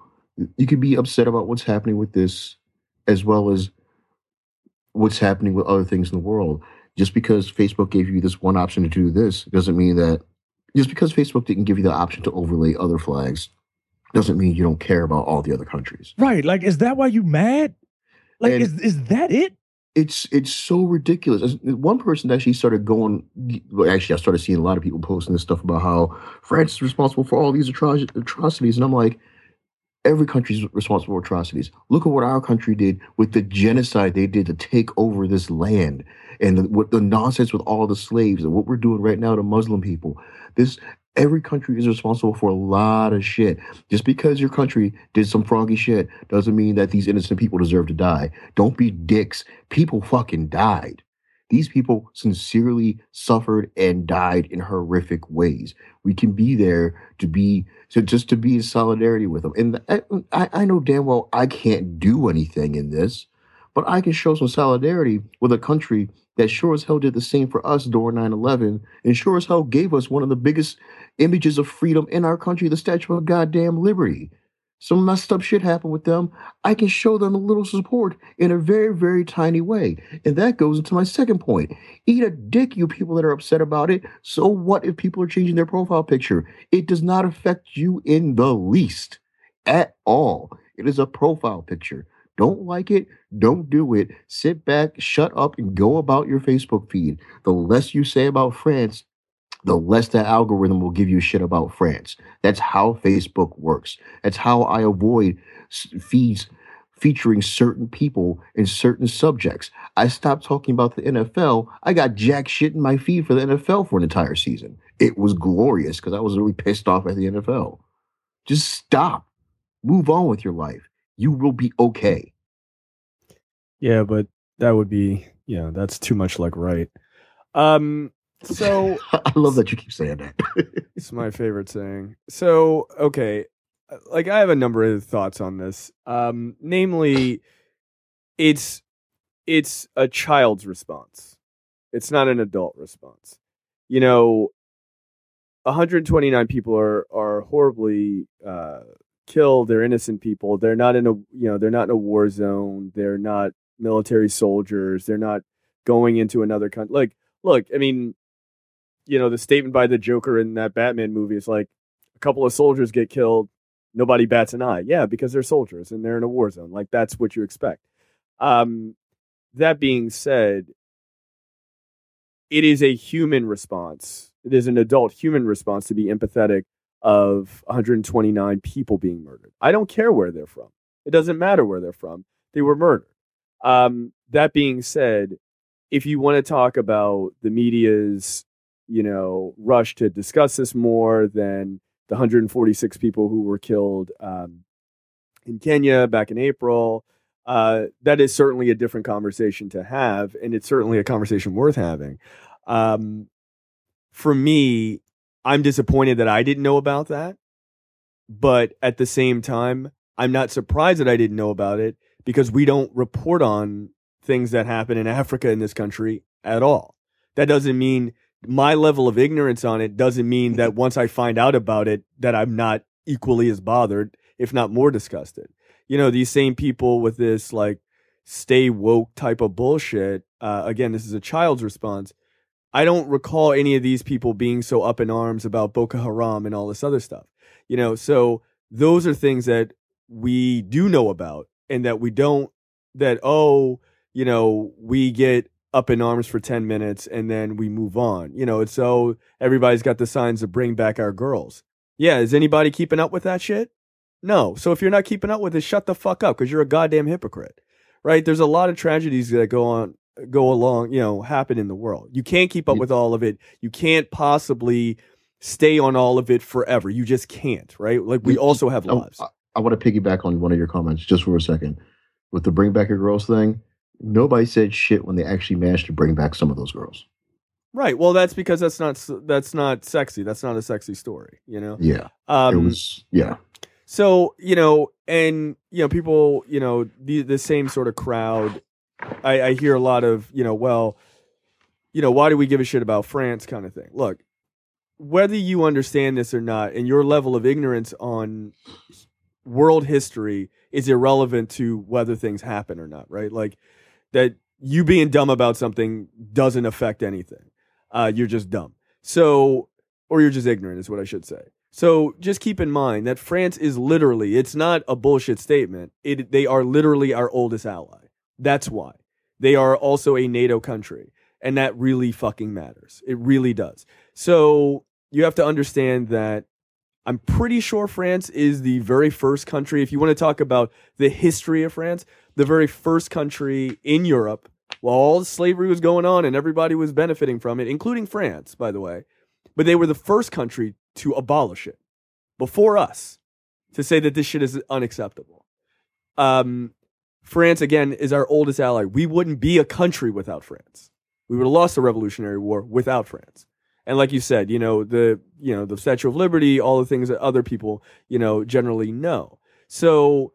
you 0.58 0.66
could 0.68 0.80
be 0.80 0.96
upset 0.96 1.28
about 1.28 1.48
what's 1.48 1.64
happening 1.64 1.98
with 1.98 2.14
this, 2.14 2.56
as 3.08 3.24
well 3.24 3.52
as 3.52 3.70
what's 4.94 5.20
happening 5.20 5.54
with 5.54 5.68
other 5.68 5.86
things 5.86 6.12
in 6.12 6.18
the 6.18 6.24
world. 6.24 6.62
Just 6.98 7.14
because 7.14 7.52
Facebook 7.52 7.92
gave 7.92 8.10
you 8.10 8.20
this 8.20 8.42
one 8.42 8.58
option 8.58 8.84
to 8.84 8.90
do 8.90 9.12
this 9.12 9.46
doesn't 9.46 9.78
mean 9.78 9.96
that. 9.96 10.22
Just 10.76 10.90
because 10.90 11.12
Facebook 11.14 11.46
didn't 11.46 11.64
give 11.64 11.78
you 11.78 11.84
the 11.84 11.92
option 11.92 12.22
to 12.24 12.32
overlay 12.32 12.76
other 12.80 13.00
flags, 13.00 13.50
doesn't 14.14 14.38
mean 14.38 14.54
you 14.56 14.64
don't 14.64 14.80
care 14.80 15.04
about 15.04 15.26
all 15.26 15.42
the 15.42 15.54
other 15.54 15.66
countries. 15.66 16.14
Right? 16.18 16.44
Like, 16.46 16.64
is 16.64 16.80
that 16.80 16.98
why 16.98 17.08
you 17.08 17.24
mad? 17.24 17.76
Like, 18.40 18.54
And- 18.54 18.62
is 18.64 18.80
is 18.80 19.04
that 19.06 19.32
it? 19.32 19.54
It's 19.96 20.28
it's 20.32 20.54
so 20.54 20.84
ridiculous. 20.84 21.56
One 21.64 22.00
person 22.00 22.32
actually 22.32 22.54
started 22.54 22.86
going. 22.86 23.24
Well, 23.72 23.90
actually, 23.90 24.16
I 24.16 24.18
started 24.18 24.40
seeing 24.40 24.60
a 24.60 24.62
lot 24.62 24.78
of 24.78 24.84
people 24.84 25.00
posting 25.00 25.34
this 25.34 25.42
stuff 25.42 25.64
about 25.64 25.82
how 25.82 26.18
France 26.42 26.74
is 26.74 26.82
responsible 26.82 27.24
for 27.24 27.42
all 27.42 27.52
these 27.52 27.70
atro- 27.70 28.16
atrocities, 28.16 28.78
and 28.78 28.84
I'm 28.84 28.94
like, 28.94 29.20
every 30.06 30.26
country 30.26 30.56
is 30.56 30.66
responsible 30.74 31.16
for 31.16 31.22
atrocities. 31.22 31.72
Look 31.90 32.06
at 32.06 32.12
what 32.12 32.24
our 32.24 32.40
country 32.40 32.76
did 32.76 33.00
with 33.18 33.34
the 33.34 33.42
genocide 33.42 34.14
they 34.14 34.28
did 34.28 34.46
to 34.46 34.54
take 34.54 34.90
over 34.98 35.28
this 35.28 35.50
land, 35.50 36.04
and 36.40 36.58
the, 36.58 36.64
what 36.64 36.92
the 36.92 37.02
nonsense 37.02 37.52
with 37.52 37.64
all 37.64 37.88
the 37.88 37.96
slaves, 37.96 38.44
and 38.44 38.54
what 38.54 38.68
we're 38.68 38.78
doing 38.78 39.02
right 39.02 39.20
now 39.20 39.36
to 39.36 39.44
Muslim 39.44 39.82
people. 39.82 40.22
This 40.56 40.78
every 41.20 41.42
country 41.42 41.78
is 41.78 41.88
responsible 41.88 42.34
for 42.34 42.50
a 42.50 42.56
lot 42.56 43.14
of 43.14 43.24
shit. 43.24 43.60
Just 43.90 44.06
because 44.06 44.40
your 44.40 44.50
country 44.50 44.94
did 45.14 45.28
some 45.28 45.44
froggy 45.44 45.76
shit 45.76 46.08
doesn't 46.30 46.56
mean 46.56 46.76
that 46.76 46.92
these 46.92 47.08
innocent 47.08 47.40
people 47.40 47.60
deserve 47.60 47.88
to 47.88 47.94
die. 47.94 48.32
Don't 48.56 48.78
be 48.78 48.90
dicks. 48.90 49.44
People 49.70 50.02
fucking 50.02 50.48
died. 50.48 51.04
These 51.50 51.68
people 51.68 52.10
sincerely 52.14 53.00
suffered 53.12 53.72
and 53.76 54.08
died 54.08 54.48
in 54.52 54.60
horrific 54.60 55.30
ways. 55.30 55.76
We 56.04 56.14
can 56.14 56.32
be 56.32 56.56
there 56.56 56.96
to 57.18 57.28
be 57.28 57.66
to 57.90 58.02
just 58.02 58.30
to 58.30 58.38
be 58.38 58.56
in 58.56 58.64
solidarity 58.64 59.28
with 59.28 59.42
them. 59.42 59.54
And 59.58 59.82
I, 60.32 60.50
I, 60.54 60.66
know 60.66 60.80
damn 60.80 61.06
well 61.06 61.28
I 61.34 61.48
can't 61.48 62.00
do 62.00 62.30
anything 62.30 62.76
in 62.76 62.92
this, 62.92 63.26
but 63.74 63.84
I 63.88 64.00
can 64.00 64.12
show 64.12 64.36
some 64.36 64.48
solidarity 64.48 65.22
with 65.40 65.52
a 65.52 65.58
country 65.58 66.10
that 66.38 66.50
sure 66.50 66.74
as 66.74 66.84
hell 66.84 67.00
did 67.00 67.16
the 67.16 67.22
same 67.22 67.50
for 67.50 67.66
us 67.68 67.86
during 67.86 68.16
9 68.16 68.32
11 68.32 68.82
and 69.04 69.18
sure 69.18 69.36
as 69.36 69.46
hell 69.46 69.64
gave 69.64 69.94
us 69.94 70.10
one 70.10 70.24
of 70.24 70.30
the 70.30 70.36
biggest 70.36 70.78
images 71.20 71.58
of 71.58 71.68
freedom 71.68 72.08
in 72.10 72.26
our 72.26 72.38
country, 72.38 72.68
the 72.68 72.78
Statue 72.78 73.14
of 73.14 73.26
Goddamn 73.26 73.82
Liberty. 73.82 74.32
Some 74.80 75.04
messed 75.04 75.34
up 75.34 75.42
shit 75.42 75.62
happened 75.62 75.92
with 75.92 76.06
them. 76.06 76.32
I 76.64 76.74
can 76.74 76.88
show 76.88 77.18
them 77.18 77.36
a 77.36 77.40
little 77.40 77.66
support 77.66 78.16
in 78.38 78.50
a 78.50 78.58
very, 78.58 78.96
very 78.96 79.26
tiny 79.26 79.60
way. 79.60 79.98
And 80.24 80.38
that 80.38 80.56
goes 80.56 80.78
into 80.78 80.94
my 80.94 81.04
second 81.04 81.40
point. 81.40 81.74
Eat 82.06 82.24
a 82.24 82.32
dick, 82.32 82.78
you 82.78 82.88
people 82.88 83.16
that 83.16 83.26
are 83.26 83.32
upset 83.32 83.60
about 83.60 83.92
it. 83.92 84.04
So 84.22 84.48
what 84.48 84.86
if 84.86 84.96
people 84.96 85.22
are 85.22 85.28
changing 85.28 85.56
their 85.56 85.66
profile 85.66 86.04
picture? 86.04 86.50
It 86.72 86.86
does 86.86 87.04
not 87.04 87.26
affect 87.26 87.76
you 87.76 88.02
in 88.06 88.36
the 88.36 88.56
least 88.56 89.20
at 89.66 89.96
all. 90.06 90.58
It 90.78 90.88
is 90.88 90.98
a 90.98 91.06
profile 91.06 91.62
picture. 91.62 92.08
Don't 92.38 92.62
like 92.62 92.90
it, 92.90 93.08
don't 93.38 93.70
do 93.70 93.94
it. 93.96 94.08
Sit 94.30 94.64
back, 94.64 94.94
shut 94.98 95.34
up, 95.36 95.58
and 95.58 95.76
go 95.76 95.98
about 95.98 96.30
your 96.30 96.40
Facebook 96.40 96.90
feed. 96.90 97.20
The 97.44 97.52
less 97.52 97.94
you 97.94 98.06
say 98.06 98.28
about 98.28 98.56
France, 98.56 99.04
the 99.70 99.78
less 99.78 100.08
that 100.08 100.26
algorithm 100.26 100.82
will 100.82 100.90
give 100.90 101.08
you 101.08 101.20
shit 101.20 101.44
about 101.44 101.76
France. 101.76 102.18
That's 102.42 102.60
how 102.60 103.00
Facebook 103.04 103.56
works. 103.60 104.00
That's 104.24 104.36
how 104.36 104.64
I 104.64 104.82
avoid 104.82 105.38
feeds 105.70 106.48
featuring 106.92 107.44
certain 107.44 107.88
people 107.88 108.42
and 108.56 108.68
certain 108.68 109.06
subjects. 109.06 109.70
I 109.96 110.08
stopped 110.08 110.44
talking 110.44 110.74
about 110.74 110.96
the 110.96 111.04
NFL. 111.04 111.68
I 111.84 111.94
got 111.94 112.16
jack 112.16 112.48
shit 112.48 112.74
in 112.74 112.82
my 112.82 112.98
feed 112.98 113.28
for 113.28 113.36
the 113.36 113.42
NFL 113.42 113.88
for 113.88 113.98
an 113.98 114.04
entire 114.04 114.34
season. 114.34 114.76
It 114.98 115.20
was 115.20 115.34
glorious 115.34 115.98
because 115.98 116.14
I 116.14 116.20
was 116.20 116.36
really 116.36 116.54
pissed 116.54 116.88
off 116.88 117.06
at 117.06 117.16
the 117.16 117.30
NFL. 117.30 117.78
Just 118.48 118.70
stop. 118.70 119.28
Move 119.84 120.10
on 120.10 120.26
with 120.26 120.44
your 120.44 120.56
life. 120.56 120.82
You 121.16 121.30
will 121.30 121.52
be 121.52 121.72
okay. 121.80 122.34
Yeah, 123.80 124.02
but 124.02 124.26
that 124.58 124.72
would 124.72 124.90
be 124.90 125.28
yeah, 125.46 125.70
that's 125.72 126.00
too 126.00 126.16
much 126.16 126.40
like 126.40 126.56
right. 126.58 126.90
Um 127.54 128.12
so 128.44 128.98
I 129.14 129.32
love 129.36 129.56
that 129.56 129.72
you 129.72 129.78
keep 129.78 129.92
saying 129.92 130.18
that. 130.18 130.36
it's 130.96 131.12
my 131.12 131.32
favorite 131.32 131.70
saying. 131.70 132.16
So, 132.30 132.88
okay, 132.98 133.46
uh, 133.92 133.98
like 134.12 134.28
I 134.28 134.40
have 134.40 134.50
a 134.50 134.56
number 134.56 134.84
of 134.84 135.04
thoughts 135.04 135.42
on 135.42 135.58
this. 135.58 135.92
Um 136.06 136.56
namely 136.62 137.42
it's 138.38 138.82
it's 139.46 139.88
a 139.96 140.08
child's 140.08 140.66
response. 140.66 141.38
It's 141.92 142.12
not 142.12 142.28
an 142.28 142.40
adult 142.40 142.76
response. 142.78 143.38
You 143.88 144.00
know, 144.00 144.50
129 145.64 146.48
people 146.48 146.78
are 146.78 147.06
are 147.12 147.42
horribly 147.42 148.28
uh 148.46 148.82
killed. 149.28 149.68
They're 149.68 149.84
innocent 149.84 150.22
people. 150.22 150.58
They're 150.58 150.76
not 150.76 150.96
in 150.96 151.08
a 151.08 151.14
you 151.14 151.28
know 151.50 151.58
they're 151.58 151.72
not 151.72 151.86
in 151.86 151.92
a 151.92 151.98
war 151.98 152.30
zone. 152.30 152.92
They're 152.96 153.18
not 153.18 153.52
military 153.80 154.30
soldiers. 154.30 155.06
They're 155.06 155.18
not 155.18 155.42
going 155.86 156.18
into 156.18 156.44
another 156.44 156.70
country. 156.70 156.94
Like, 156.94 157.16
look, 157.44 157.66
I 157.74 157.78
mean, 157.78 158.14
you 159.10 159.18
know, 159.18 159.30
the 159.30 159.40
statement 159.40 159.74
by 159.74 159.88
the 159.88 159.98
Joker 159.98 160.38
in 160.38 160.54
that 160.54 160.76
Batman 160.76 161.14
movie 161.14 161.36
is 161.36 161.48
like 161.48 161.68
a 162.16 162.20
couple 162.20 162.46
of 162.46 162.54
soldiers 162.54 162.92
get 162.92 163.10
killed, 163.10 163.50
nobody 163.96 164.28
bats 164.28 164.54
an 164.54 164.62
eye. 164.62 164.84
Yeah, 164.86 165.08
because 165.08 165.34
they're 165.34 165.42
soldiers 165.42 165.92
and 165.92 166.06
they're 166.06 166.18
in 166.18 166.24
a 166.24 166.28
war 166.28 166.52
zone. 166.52 166.70
Like 166.72 166.90
that's 166.92 167.20
what 167.20 167.36
you 167.36 167.42
expect. 167.42 167.82
Um, 168.40 168.96
that 169.56 169.80
being 169.80 170.12
said, 170.12 170.68
it 172.52 172.64
is 172.64 172.84
a 172.84 172.94
human 172.94 173.48
response. 173.48 174.32
It 174.44 174.54
is 174.54 174.68
an 174.68 174.78
adult 174.78 175.12
human 175.12 175.46
response 175.46 175.88
to 175.88 175.96
be 175.96 176.06
empathetic 176.06 176.64
of 177.02 177.64
129 177.66 178.62
people 178.62 179.00
being 179.00 179.24
murdered. 179.24 179.54
I 179.60 179.72
don't 179.72 179.90
care 179.90 180.12
where 180.12 180.32
they're 180.32 180.46
from. 180.46 180.70
It 181.06 181.12
doesn't 181.12 181.40
matter 181.40 181.66
where 181.66 181.80
they're 181.80 181.94
from. 181.94 182.26
They 182.54 182.62
were 182.62 182.76
murdered. 182.76 183.08
Um, 183.64 184.14
that 184.30 184.54
being 184.54 184.84
said, 184.84 185.38
if 185.90 186.06
you 186.06 186.20
want 186.20 186.36
to 186.38 186.48
talk 186.48 186.78
about 186.78 187.32
the 187.42 187.50
media's, 187.50 188.46
you 188.90 189.04
know, 189.04 189.54
rush 189.58 189.96
to 189.96 190.10
discuss 190.10 190.56
this 190.56 190.74
more 190.74 191.28
than 191.28 191.80
the 192.08 192.16
146 192.16 192.98
people 192.98 193.30
who 193.30 193.44
were 193.44 193.60
killed 193.60 194.12
um, 194.20 194.64
in 195.46 195.60
Kenya 195.60 196.08
back 196.08 196.32
in 196.32 196.38
April, 196.38 197.06
uh, 197.46 197.86
that 198.02 198.20
is 198.20 198.34
certainly 198.34 198.70
a 198.70 198.76
different 198.76 199.06
conversation 199.06 199.70
to 199.70 199.84
have, 199.84 200.36
and 200.42 200.54
it's 200.54 200.68
certainly 200.68 200.98
a 200.98 201.04
conversation 201.04 201.54
worth 201.54 201.76
having. 201.76 202.20
Um, 202.68 203.28
for 204.12 204.36
me, 204.36 205.02
I'm 205.46 205.62
disappointed 205.62 206.18
that 206.18 206.28
I 206.28 206.44
didn't 206.44 206.64
know 206.64 206.78
about 206.78 207.08
that, 207.08 207.38
but 208.28 208.74
at 208.82 208.98
the 208.98 209.06
same 209.06 209.42
time, 209.42 209.92
I'm 210.18 210.32
not 210.32 210.52
surprised 210.52 211.00
that 211.00 211.08
I 211.08 211.18
didn't 211.18 211.38
know 211.38 211.50
about 211.50 211.80
it 211.80 211.96
because 212.26 212.52
we 212.52 212.66
don't 212.66 212.92
report 212.94 213.42
on 213.42 213.90
things 214.22 214.52
that 214.52 214.66
happen 214.66 214.98
in 214.98 215.08
Africa 215.08 215.50
in 215.50 215.60
this 215.60 215.74
country 215.74 216.24
at 216.44 216.62
all. 216.62 216.96
That 217.36 217.48
doesn't 217.48 217.78
mean 217.78 218.14
my 218.48 218.74
level 218.74 219.08
of 219.08 219.18
ignorance 219.18 219.66
on 219.66 219.82
it 219.82 219.98
doesn't 219.98 220.28
mean 220.28 220.54
that 220.54 220.74
once 220.74 220.98
I 220.98 221.08
find 221.08 221.38
out 221.38 221.56
about 221.56 221.88
it 221.88 222.04
that 222.20 222.36
I'm 222.36 222.56
not 222.56 222.84
equally 223.06 223.50
as 223.50 223.60
bothered, 223.60 224.16
if 224.38 224.54
not 224.54 224.72
more 224.72 224.92
disgusted. 224.92 225.50
You 225.88 225.98
know, 225.98 226.12
these 226.12 226.30
same 226.30 226.56
people 226.56 227.02
with 227.02 227.18
this 227.18 227.52
like 227.52 227.80
stay 228.24 228.70
woke 228.70 229.10
type 229.16 229.42
of 229.42 229.56
bullshit. 229.56 230.24
Uh, 230.40 230.64
again, 230.66 230.92
this 230.92 231.06
is 231.06 231.14
a 231.14 231.20
child's 231.20 231.64
response. 231.64 232.14
I 232.72 232.86
don't 232.86 233.10
recall 233.10 233.52
any 233.52 233.76
of 233.76 233.84
these 233.84 234.04
people 234.04 234.34
being 234.34 234.62
so 234.62 234.84
up 234.84 235.00
in 235.00 235.10
arms 235.10 235.44
about 235.44 235.74
Boko 235.74 235.98
Haram 235.98 236.46
and 236.46 236.54
all 236.54 236.68
this 236.68 236.84
other 236.84 237.00
stuff. 237.00 237.26
You 237.68 237.78
know, 237.78 237.96
so 237.96 238.44
those 238.70 239.08
are 239.08 239.16
things 239.16 239.46
that 239.46 239.74
we 240.08 240.62
do 240.62 240.88
know 240.88 241.10
about 241.10 241.48
and 241.70 241.84
that 241.86 242.00
we 242.00 242.12
don't 242.12 242.52
that 242.96 243.20
oh, 243.24 243.80
you 244.14 244.26
know, 244.26 244.72
we 244.80 245.12
get 245.12 245.50
up 245.74 245.90
in 245.90 246.02
arms 246.02 246.28
for 246.28 246.40
10 246.40 246.66
minutes 246.68 247.08
and 247.08 247.30
then 247.30 247.56
we 247.56 247.70
move 247.70 247.98
on. 247.98 248.32
You 248.34 248.46
know, 248.46 248.60
it's 248.62 248.72
so 248.72 249.18
everybody's 249.40 249.84
got 249.84 249.98
the 249.98 250.08
signs 250.08 250.40
to 250.42 250.48
bring 250.48 250.76
back 250.76 251.00
our 251.00 251.12
girls. 251.12 251.64
Yeah, 251.98 252.20
is 252.20 252.34
anybody 252.34 252.72
keeping 252.72 253.00
up 253.00 253.12
with 253.12 253.24
that 253.24 253.42
shit? 253.42 253.72
No. 254.24 254.56
So 254.56 254.72
if 254.72 254.82
you're 254.82 254.92
not 254.92 255.06
keeping 255.06 255.30
up 255.30 255.42
with 255.42 255.56
it, 255.56 255.62
shut 255.62 255.86
the 255.86 255.96
fuck 255.96 256.24
up 256.24 256.38
because 256.38 256.52
you're 256.52 256.62
a 256.62 256.68
goddamn 256.68 257.08
hypocrite. 257.08 257.62
Right? 258.04 258.24
There's 258.24 258.40
a 258.40 258.46
lot 258.46 258.70
of 258.70 258.78
tragedies 258.78 259.30
that 259.32 259.48
go 259.48 259.66
on 259.66 259.96
go 260.30 260.52
along, 260.52 260.92
you 260.92 261.00
know, 261.00 261.22
happen 261.22 261.58
in 261.58 261.68
the 261.68 261.76
world. 261.76 262.10
You 262.12 262.24
can't 262.24 262.50
keep 262.50 262.68
up 262.68 262.78
mm. 262.78 262.80
with 262.80 262.92
all 262.92 263.14
of 263.14 263.24
it. 263.24 263.38
You 263.62 263.70
can't 263.70 264.10
possibly 264.12 264.98
stay 265.40 265.80
on 265.80 265.96
all 265.96 266.18
of 266.18 266.30
it 266.30 266.42
forever. 266.42 266.90
You 266.90 267.06
just 267.06 267.28
can't, 267.28 267.74
right? 267.80 268.04
Like 268.04 268.22
we 268.24 268.38
also 268.38 268.70
have 268.70 268.88
I- 268.88 268.94
lives. 268.94 269.20
I, 269.20 269.28
I 269.56 269.62
want 269.62 269.80
to 269.80 269.92
piggyback 269.92 270.26
on 270.26 270.40
one 270.40 270.52
of 270.52 270.58
your 270.58 270.68
comments 270.68 271.04
just 271.04 271.24
for 271.24 271.36
a 271.36 271.42
second. 271.42 271.78
With 272.32 272.44
the 272.44 272.52
bring 272.52 272.72
back 272.72 272.90
your 272.90 273.00
girls 273.00 273.26
thing, 273.26 273.60
nobody 274.00 274.46
said 274.46 274.74
shit 274.74 275.06
when 275.06 275.16
they 275.16 275.24
actually 275.24 275.58
managed 275.58 275.86
to 275.88 275.94
bring 275.94 276.16
back 276.16 276.36
some 276.36 276.50
of 276.50 276.58
those 276.58 276.72
girls. 276.72 277.06
Right. 277.74 277.98
Well, 277.98 278.14
that's 278.14 278.34
because 278.34 278.60
that's 278.60 278.80
not 278.80 279.04
that's 279.28 279.54
not 279.54 279.86
sexy. 279.86 280.24
That's 280.24 280.42
not 280.42 280.56
a 280.56 280.62
sexy 280.62 280.96
story, 280.96 281.40
you 281.46 281.60
know. 281.60 281.78
Yeah. 281.80 282.08
Um 282.28 282.56
it 282.56 282.62
was 282.62 283.06
yeah. 283.12 283.38
So 283.86 284.36
you 284.40 284.56
know, 284.56 284.92
and 285.08 285.56
you 285.72 285.84
know, 285.84 285.90
people, 285.90 286.44
you 286.48 286.60
know, 286.60 286.90
the 287.00 287.22
the 287.22 287.38
same 287.38 287.70
sort 287.70 287.88
of 287.88 287.96
crowd. 287.96 288.62
I, 289.24 289.42
I 289.42 289.54
hear 289.54 289.76
a 289.76 289.80
lot 289.80 290.04
of, 290.04 290.30
you 290.34 290.44
know, 290.44 290.54
well, 290.54 290.98
you 291.94 292.02
know, 292.02 292.12
why 292.12 292.30
do 292.30 292.36
we 292.36 292.48
give 292.48 292.60
a 292.60 292.66
shit 292.66 292.82
about 292.82 293.06
France, 293.06 293.46
kind 293.46 293.66
of 293.66 293.74
thing. 293.74 293.90
Look, 293.94 294.20
whether 294.98 295.36
you 295.36 295.64
understand 295.64 296.18
this 296.18 296.34
or 296.34 296.42
not, 296.42 296.74
and 296.74 296.88
your 296.88 297.04
level 297.04 297.36
of 297.36 297.46
ignorance 297.46 297.94
on 298.00 298.54
world 299.46 299.86
history 299.86 300.50
is 300.72 300.90
irrelevant 300.90 301.50
to 301.50 301.78
whether 301.78 302.16
things 302.16 302.42
happen 302.42 302.80
or 302.80 302.88
not, 302.88 303.10
right? 303.10 303.32
Like 303.32 303.58
that 304.12 304.36
you 304.60 304.84
being 304.84 305.10
dumb 305.10 305.30
about 305.30 305.58
something 305.58 306.08
doesn't 306.34 306.66
affect 306.66 307.04
anything. 307.04 307.52
Uh, 307.92 308.12
you're 308.14 308.28
just 308.28 308.50
dumb. 308.50 308.74
So, 309.02 309.70
or 310.10 310.22
you're 310.22 310.30
just 310.30 310.48
ignorant, 310.48 310.80
is 310.80 310.90
what 310.90 311.00
I 311.00 311.06
should 311.06 311.26
say. 311.26 311.42
So 311.72 312.16
just 312.20 312.42
keep 312.42 312.60
in 312.60 312.72
mind 312.72 313.06
that 313.08 313.20
France 313.20 313.58
is 313.58 313.78
literally, 313.78 314.38
it's 314.38 314.56
not 314.56 314.82
a 314.88 314.96
bullshit 314.96 315.40
statement. 315.40 315.92
It, 316.04 316.32
they 316.32 316.46
are 316.46 316.64
literally 316.64 317.14
our 317.14 317.30
oldest 317.30 317.66
ally. 317.66 318.08
That's 318.38 318.70
why. 318.70 318.94
They 319.40 319.56
are 319.56 319.78
also 319.78 320.18
a 320.18 320.28
NATO 320.28 320.60
country. 320.60 321.14
And 321.42 321.58
that 321.58 321.78
really 321.78 322.12
fucking 322.12 322.54
matters. 322.54 323.02
It 323.08 323.18
really 323.18 323.54
does. 323.54 323.86
So 324.14 324.84
you 325.12 325.24
have 325.24 325.36
to 325.36 325.46
understand 325.46 326.10
that 326.10 326.46
I'm 327.06 327.20
pretty 327.20 327.60
sure 327.60 327.88
France 327.88 328.30
is 328.30 328.62
the 328.62 328.80
very 328.80 329.10
first 329.10 329.48
country, 329.48 329.82
if 329.82 329.92
you 329.92 330.00
want 330.00 330.10
to 330.10 330.16
talk 330.16 330.42
about 330.42 330.72
the 330.98 331.10
history 331.10 331.64
of 331.64 331.74
France, 331.74 332.06
the 332.40 332.46
very 332.46 332.68
first 332.68 333.12
country 333.12 333.78
in 333.84 334.06
Europe, 334.06 334.50
while 334.80 334.96
all 334.96 335.20
the 335.20 335.26
slavery 335.26 335.68
was 335.68 335.82
going 335.82 336.06
on 336.06 336.24
and 336.24 336.38
everybody 336.38 336.74
was 336.74 336.94
benefiting 336.94 337.38
from 337.38 337.60
it, 337.60 337.68
including 337.68 338.06
France, 338.06 338.56
by 338.56 338.72
the 338.72 338.80
way, 338.80 339.04
but 339.58 339.66
they 339.66 339.76
were 339.76 339.86
the 339.86 339.94
first 339.94 340.32
country 340.32 340.74
to 340.96 341.12
abolish 341.12 341.68
it 341.68 341.78
before 342.38 342.78
us 342.78 343.20
to 343.74 343.84
say 343.84 344.00
that 344.00 344.14
this 344.14 344.26
shit 344.26 344.42
is 344.42 344.58
unacceptable. 344.70 345.46
Um, 346.18 346.76
France, 347.22 347.60
again, 347.60 347.92
is 347.92 348.14
our 348.14 348.26
oldest 348.28 348.62
ally. 348.62 348.86
We 348.86 349.06
wouldn't 349.06 349.42
be 349.42 349.58
a 349.58 349.66
country 349.66 350.10
without 350.10 350.46
France. 350.46 350.92
We 351.28 351.36
would 351.36 351.44
have 351.44 351.52
lost 351.52 351.76
the 351.76 351.82
Revolutionary 351.82 352.38
War 352.38 352.62
without 352.62 353.06
France. 353.06 353.48
And 353.86 353.98
like 353.98 354.14
you 354.14 354.22
said, 354.22 354.50
you 354.50 354.60
know, 354.60 354.86
the 354.86 355.20
you 355.42 355.54
know, 355.54 355.66
the 355.66 355.78
Statue 355.78 356.08
of 356.08 356.16
Liberty, 356.16 356.58
all 356.58 356.80
the 356.80 356.86
things 356.86 357.10
that 357.10 357.20
other 357.20 357.44
people, 357.44 357.84
you 358.08 358.18
know, 358.18 358.46
generally 358.46 358.94
know. 358.94 359.40
So 359.68 360.32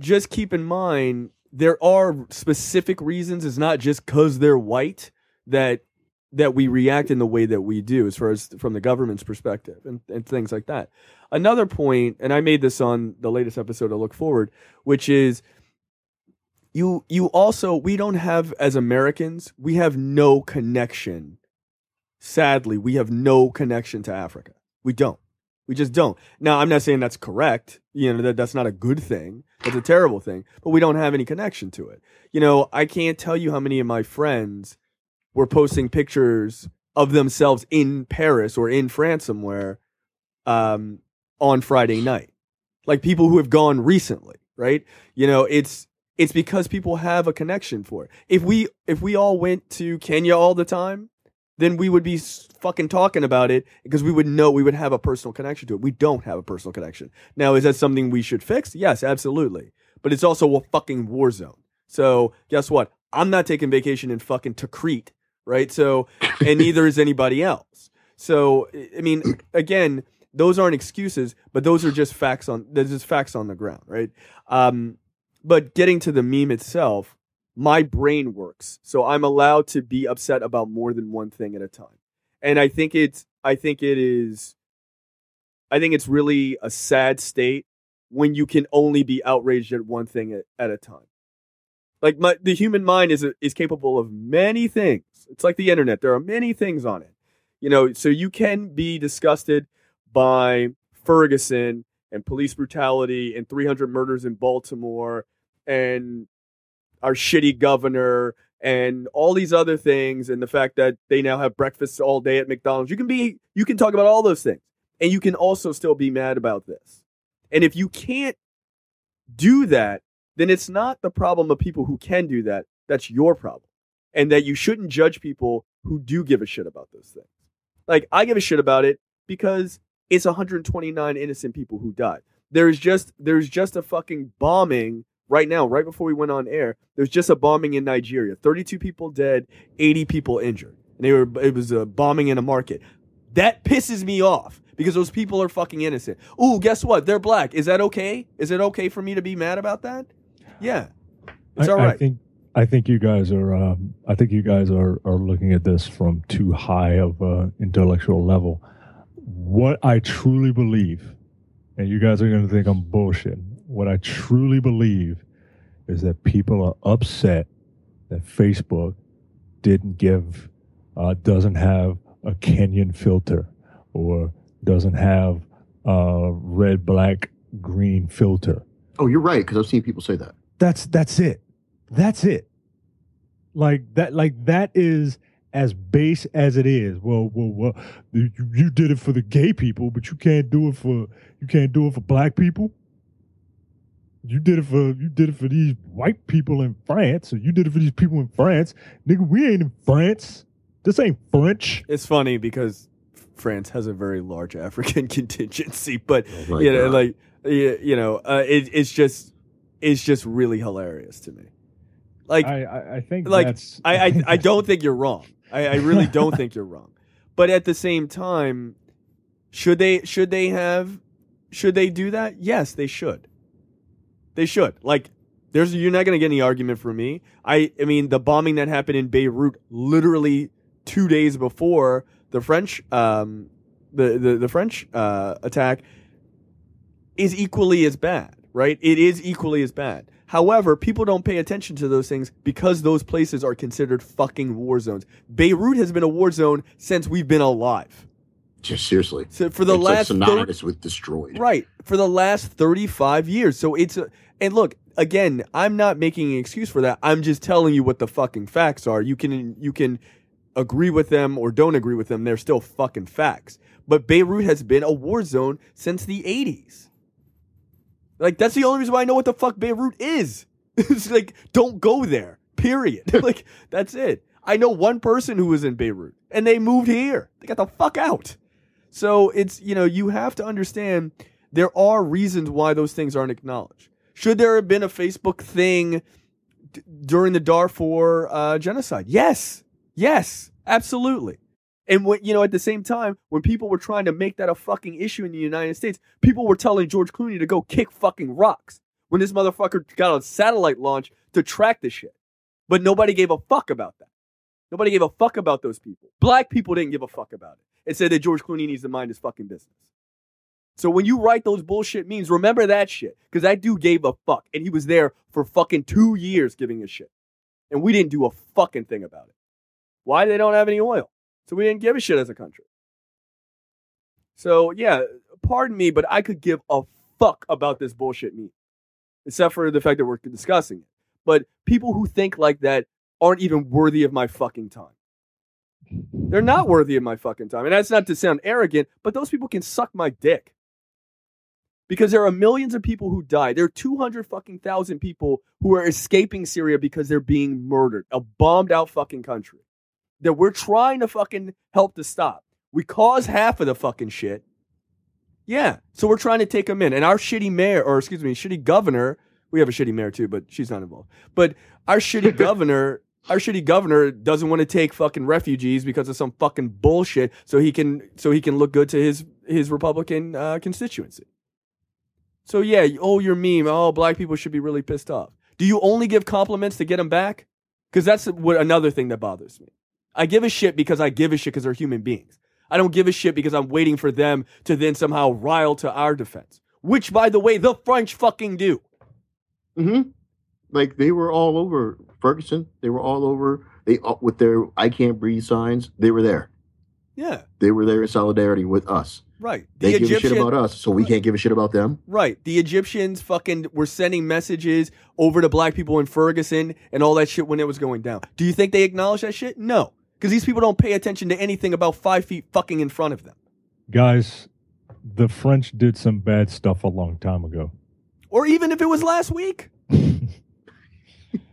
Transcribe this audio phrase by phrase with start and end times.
[0.00, 3.44] just keep in mind there are specific reasons.
[3.44, 5.10] It's not just because they're white
[5.46, 5.80] that
[6.32, 9.24] that we react in the way that we do, as far as from the government's
[9.24, 10.88] perspective and, and things like that.
[11.32, 14.52] Another point, and I made this on the latest episode of Look Forward,
[14.84, 15.42] which is
[16.72, 21.38] you you also we don't have as Americans we have no connection.
[22.20, 24.52] Sadly, we have no connection to Africa.
[24.84, 25.18] We don't.
[25.70, 26.18] We just don't.
[26.40, 27.78] Now, I'm not saying that's correct.
[27.92, 29.44] You know that that's not a good thing.
[29.62, 30.44] That's a terrible thing.
[30.64, 32.02] But we don't have any connection to it.
[32.32, 34.78] You know, I can't tell you how many of my friends
[35.32, 39.78] were posting pictures of themselves in Paris or in France somewhere
[40.44, 41.02] um,
[41.38, 42.30] on Friday night.
[42.84, 44.84] Like people who have gone recently, right?
[45.14, 45.86] You know, it's
[46.18, 48.10] it's because people have a connection for it.
[48.28, 51.09] If we if we all went to Kenya all the time,
[51.60, 54.92] then we would be fucking talking about it because we would know we would have
[54.92, 55.80] a personal connection to it.
[55.80, 57.10] We don't have a personal connection.
[57.36, 58.74] Now, is that something we should fix?
[58.74, 59.72] Yes, absolutely.
[60.02, 61.60] But it's also a fucking war zone.
[61.86, 62.92] So guess what?
[63.12, 65.08] I'm not taking vacation in fucking Tikrit,
[65.46, 65.70] right?
[65.72, 66.06] So,
[66.46, 67.90] and neither is anybody else.
[68.16, 69.22] So, I- I mean,
[69.54, 70.02] again,
[70.32, 72.66] those aren't excuses, but those are just facts on.
[72.70, 74.10] There's just facts on the ground, right?
[74.46, 74.98] Um,
[75.42, 77.16] but getting to the meme itself,
[77.56, 81.62] my brain works, so I'm allowed to be upset about more than one thing at
[81.62, 81.98] a time.
[82.42, 84.54] And I think it's, I think it is,
[85.70, 87.66] I think it's really a sad state
[88.10, 91.06] when you can only be outraged at one thing at, at a time.
[92.02, 95.04] Like my, the human mind is is capable of many things.
[95.28, 96.00] It's like the internet.
[96.00, 97.14] There are many things on it.
[97.60, 99.66] You know, so you can be disgusted
[100.10, 105.26] by Ferguson and police brutality and 300 murders in Baltimore
[105.66, 106.26] and
[107.02, 111.56] our shitty governor and all these other things and the fact that they now have
[111.56, 112.90] breakfast all day at McDonald's.
[112.90, 114.60] You can be you can talk about all those things
[115.00, 117.02] and you can also still be mad about this.
[117.50, 118.36] And if you can't
[119.34, 120.02] do that,
[120.36, 122.66] then it's not the problem of people who can do that.
[122.88, 123.68] That's your problem.
[124.12, 127.26] And that you shouldn't judge people who do give a shit about those things.
[127.88, 132.20] Like I give a shit about it because it's 129 innocent people who died.
[132.50, 136.76] There's just there's just a fucking bombing right now, right before we went on air.
[136.96, 138.34] There's just a bombing in Nigeria.
[138.36, 139.46] 32 people dead,
[139.78, 140.76] 80 people injured.
[140.98, 142.82] And they were it was a bombing in a market.
[143.32, 146.18] That pisses me off because those people are fucking innocent.
[146.42, 147.06] Ooh, guess what?
[147.06, 147.54] They're black.
[147.54, 148.26] Is that okay?
[148.36, 150.06] Is it okay for me to be mad about that?
[150.60, 150.88] Yeah.
[151.56, 152.18] It's I, all I think
[152.54, 153.54] I think you guys are.
[153.54, 157.52] Um, I think you guys are are looking at this from too high of a
[157.60, 158.62] intellectual level.
[159.14, 161.14] What I truly believe,
[161.78, 163.49] and you guys are going to think I'm bullshitting.
[163.70, 165.24] What I truly believe
[165.86, 167.46] is that people are upset
[168.08, 168.96] that Facebook
[169.62, 170.48] didn't give,
[170.96, 173.46] uh, doesn't have a Kenyan filter,
[173.92, 174.32] or
[174.64, 175.42] doesn't have
[175.84, 177.30] a red, black,
[177.60, 178.60] green filter.
[178.98, 180.34] Oh, you're right because I've seen people say that.
[180.58, 181.40] That's that's it.
[181.92, 182.48] That's it.
[183.54, 184.12] Like that.
[184.12, 185.16] Like that is
[185.52, 186.98] as base as it is.
[187.00, 187.84] Well, well, well.
[188.12, 191.06] You, you did it for the gay people, but you can't do it for
[191.40, 192.72] you can't do it for black people.
[194.22, 197.52] You did it for you did it for these white people in France, or you
[197.52, 198.74] did it for these people in France.
[199.08, 200.44] Nigga, we ain't in France.
[200.82, 201.84] This ain't French.
[201.88, 202.88] It's funny because
[203.34, 206.92] France has a very large African contingency, but Oh you know, God.
[206.92, 209.32] like you you know, uh, it, it's just
[209.80, 211.44] it's just really hilarious to me.
[212.26, 215.24] Like I I, I think like that's I, I, think I don't think you're wrong.
[215.50, 216.92] I, I really don't think you're wrong.
[217.36, 218.74] But at the same time,
[219.50, 221.00] should they should they have
[221.50, 222.42] should they do that?
[222.42, 223.28] Yes, they should.
[224.34, 224.74] They should.
[224.82, 225.10] Like
[225.52, 227.22] there's you're not going to get any argument from me.
[227.44, 230.50] I I mean the bombing that happened in Beirut literally
[230.86, 233.50] 2 days before the French um
[233.92, 235.82] the the, the French uh, attack
[237.16, 238.78] is equally as bad, right?
[238.80, 240.10] It is equally as bad.
[240.26, 244.78] However, people don't pay attention to those things because those places are considered fucking war
[244.78, 245.04] zones.
[245.34, 248.06] Beirut has been a war zone since we've been alive.
[248.62, 249.26] Just seriously.
[249.30, 251.38] So for the it's last like synonymous with destroyed.
[251.38, 251.66] Right.
[251.82, 253.58] For the last 35 years.
[253.58, 254.08] So it's a,
[254.40, 256.98] and look, again, I'm not making an excuse for that.
[257.02, 259.00] I'm just telling you what the fucking facts are.
[259.00, 259.98] You can you can
[260.56, 262.24] agree with them or don't agree with them.
[262.24, 263.58] They're still fucking facts.
[263.88, 266.88] But Beirut has been a war zone since the 80s.
[268.18, 270.46] Like that's the only reason why I know what the fuck Beirut is.
[270.76, 272.38] it's like don't go there.
[272.56, 273.12] Period.
[273.22, 274.24] like that's it.
[274.44, 277.30] I know one person who was in Beirut and they moved here.
[277.40, 278.36] They got the fuck out.
[278.90, 281.12] So it's, you know, you have to understand
[281.52, 283.88] there are reasons why those things aren't acknowledged.
[284.14, 286.02] Should there have been a Facebook thing
[286.72, 289.06] d- during the Darfur uh, genocide?
[289.08, 289.64] Yes.
[289.94, 290.50] Yes.
[290.66, 291.38] Absolutely.
[291.86, 294.48] And when, you know, at the same time, when people were trying to make that
[294.48, 297.90] a fucking issue in the United States, people were telling George Clooney to go kick
[297.90, 298.80] fucking rocks.
[299.08, 302.14] When this motherfucker got a satellite launch to track the shit.
[302.68, 304.08] But nobody gave a fuck about that.
[304.70, 306.10] Nobody gave a fuck about those people.
[306.20, 308.88] Black people didn't give a fuck about it and said that George Clooney needs to
[308.88, 309.74] mind his fucking business.
[310.76, 313.18] So when you write those bullshit memes, remember that shit.
[313.28, 314.46] Because that dude gave a fuck.
[314.54, 317.10] And he was there for fucking two years giving a shit.
[317.68, 319.34] And we didn't do a fucking thing about it.
[320.04, 320.24] Why?
[320.24, 321.10] They don't have any oil.
[321.48, 322.64] So we didn't give a shit as a country.
[324.36, 325.00] So yeah,
[325.42, 326.82] pardon me, but I could give a
[327.18, 328.52] fuck about this bullshit meme.
[329.26, 330.86] Except for the fact that we're discussing it.
[331.26, 332.86] But people who think like that
[333.20, 334.94] aren't even worthy of my fucking time.
[336.12, 337.64] They're not worthy of my fucking time.
[337.64, 340.54] And that's not to sound arrogant, but those people can suck my dick.
[341.88, 343.56] Because there are millions of people who died.
[343.56, 348.06] There are 200 fucking thousand people who are escaping Syria because they're being murdered.
[348.12, 349.58] A bombed out fucking country
[350.20, 352.44] that we're trying to fucking help to stop.
[352.72, 354.44] We cause half of the fucking shit.
[355.46, 355.78] Yeah.
[355.94, 356.92] So we're trying to take them in.
[356.92, 359.18] And our shitty mayor, or excuse me, shitty governor,
[359.50, 361.08] we have a shitty mayor too, but she's not involved.
[361.34, 361.54] But
[361.88, 366.32] our shitty governor, our shitty governor doesn't want to take fucking refugees because of some
[366.38, 370.58] fucking bullshit so he can so he can look good to his his Republican uh,
[370.60, 371.26] constituency.
[372.44, 375.30] So yeah, oh your meme, oh black people should be really pissed off.
[375.58, 377.46] Do you only give compliments to get them back?
[377.90, 379.68] Because that's what another thing that bothers me.
[380.14, 382.38] I give a shit because I give a shit because they're human beings.
[382.70, 385.92] I don't give a shit because I'm waiting for them to then somehow rile to
[385.92, 386.60] our defense.
[386.82, 388.80] Which, by the way, the French fucking do.
[389.76, 390.10] Mm-hmm.
[390.72, 392.66] Like they were all over Ferguson.
[392.80, 393.66] They were all over.
[393.84, 395.90] They with their "I can't breathe" signs.
[395.98, 396.50] They were there.
[397.16, 397.42] Yeah.
[397.58, 399.22] They were there in solidarity with us.
[399.38, 399.66] Right.
[399.78, 401.98] They The give a shit about us, so we can't give a shit about them.
[402.06, 402.42] Right.
[402.44, 407.28] The Egyptians fucking were sending messages over to black people in Ferguson and all that
[407.28, 408.20] shit when it was going down.
[408.36, 409.58] Do you think they acknowledge that shit?
[409.58, 409.92] No.
[410.14, 413.22] Because these people don't pay attention to anything about five feet fucking in front of
[413.22, 413.34] them.
[413.90, 414.48] Guys,
[415.02, 417.70] the French did some bad stuff a long time ago.
[418.28, 419.70] Or even if it was last week.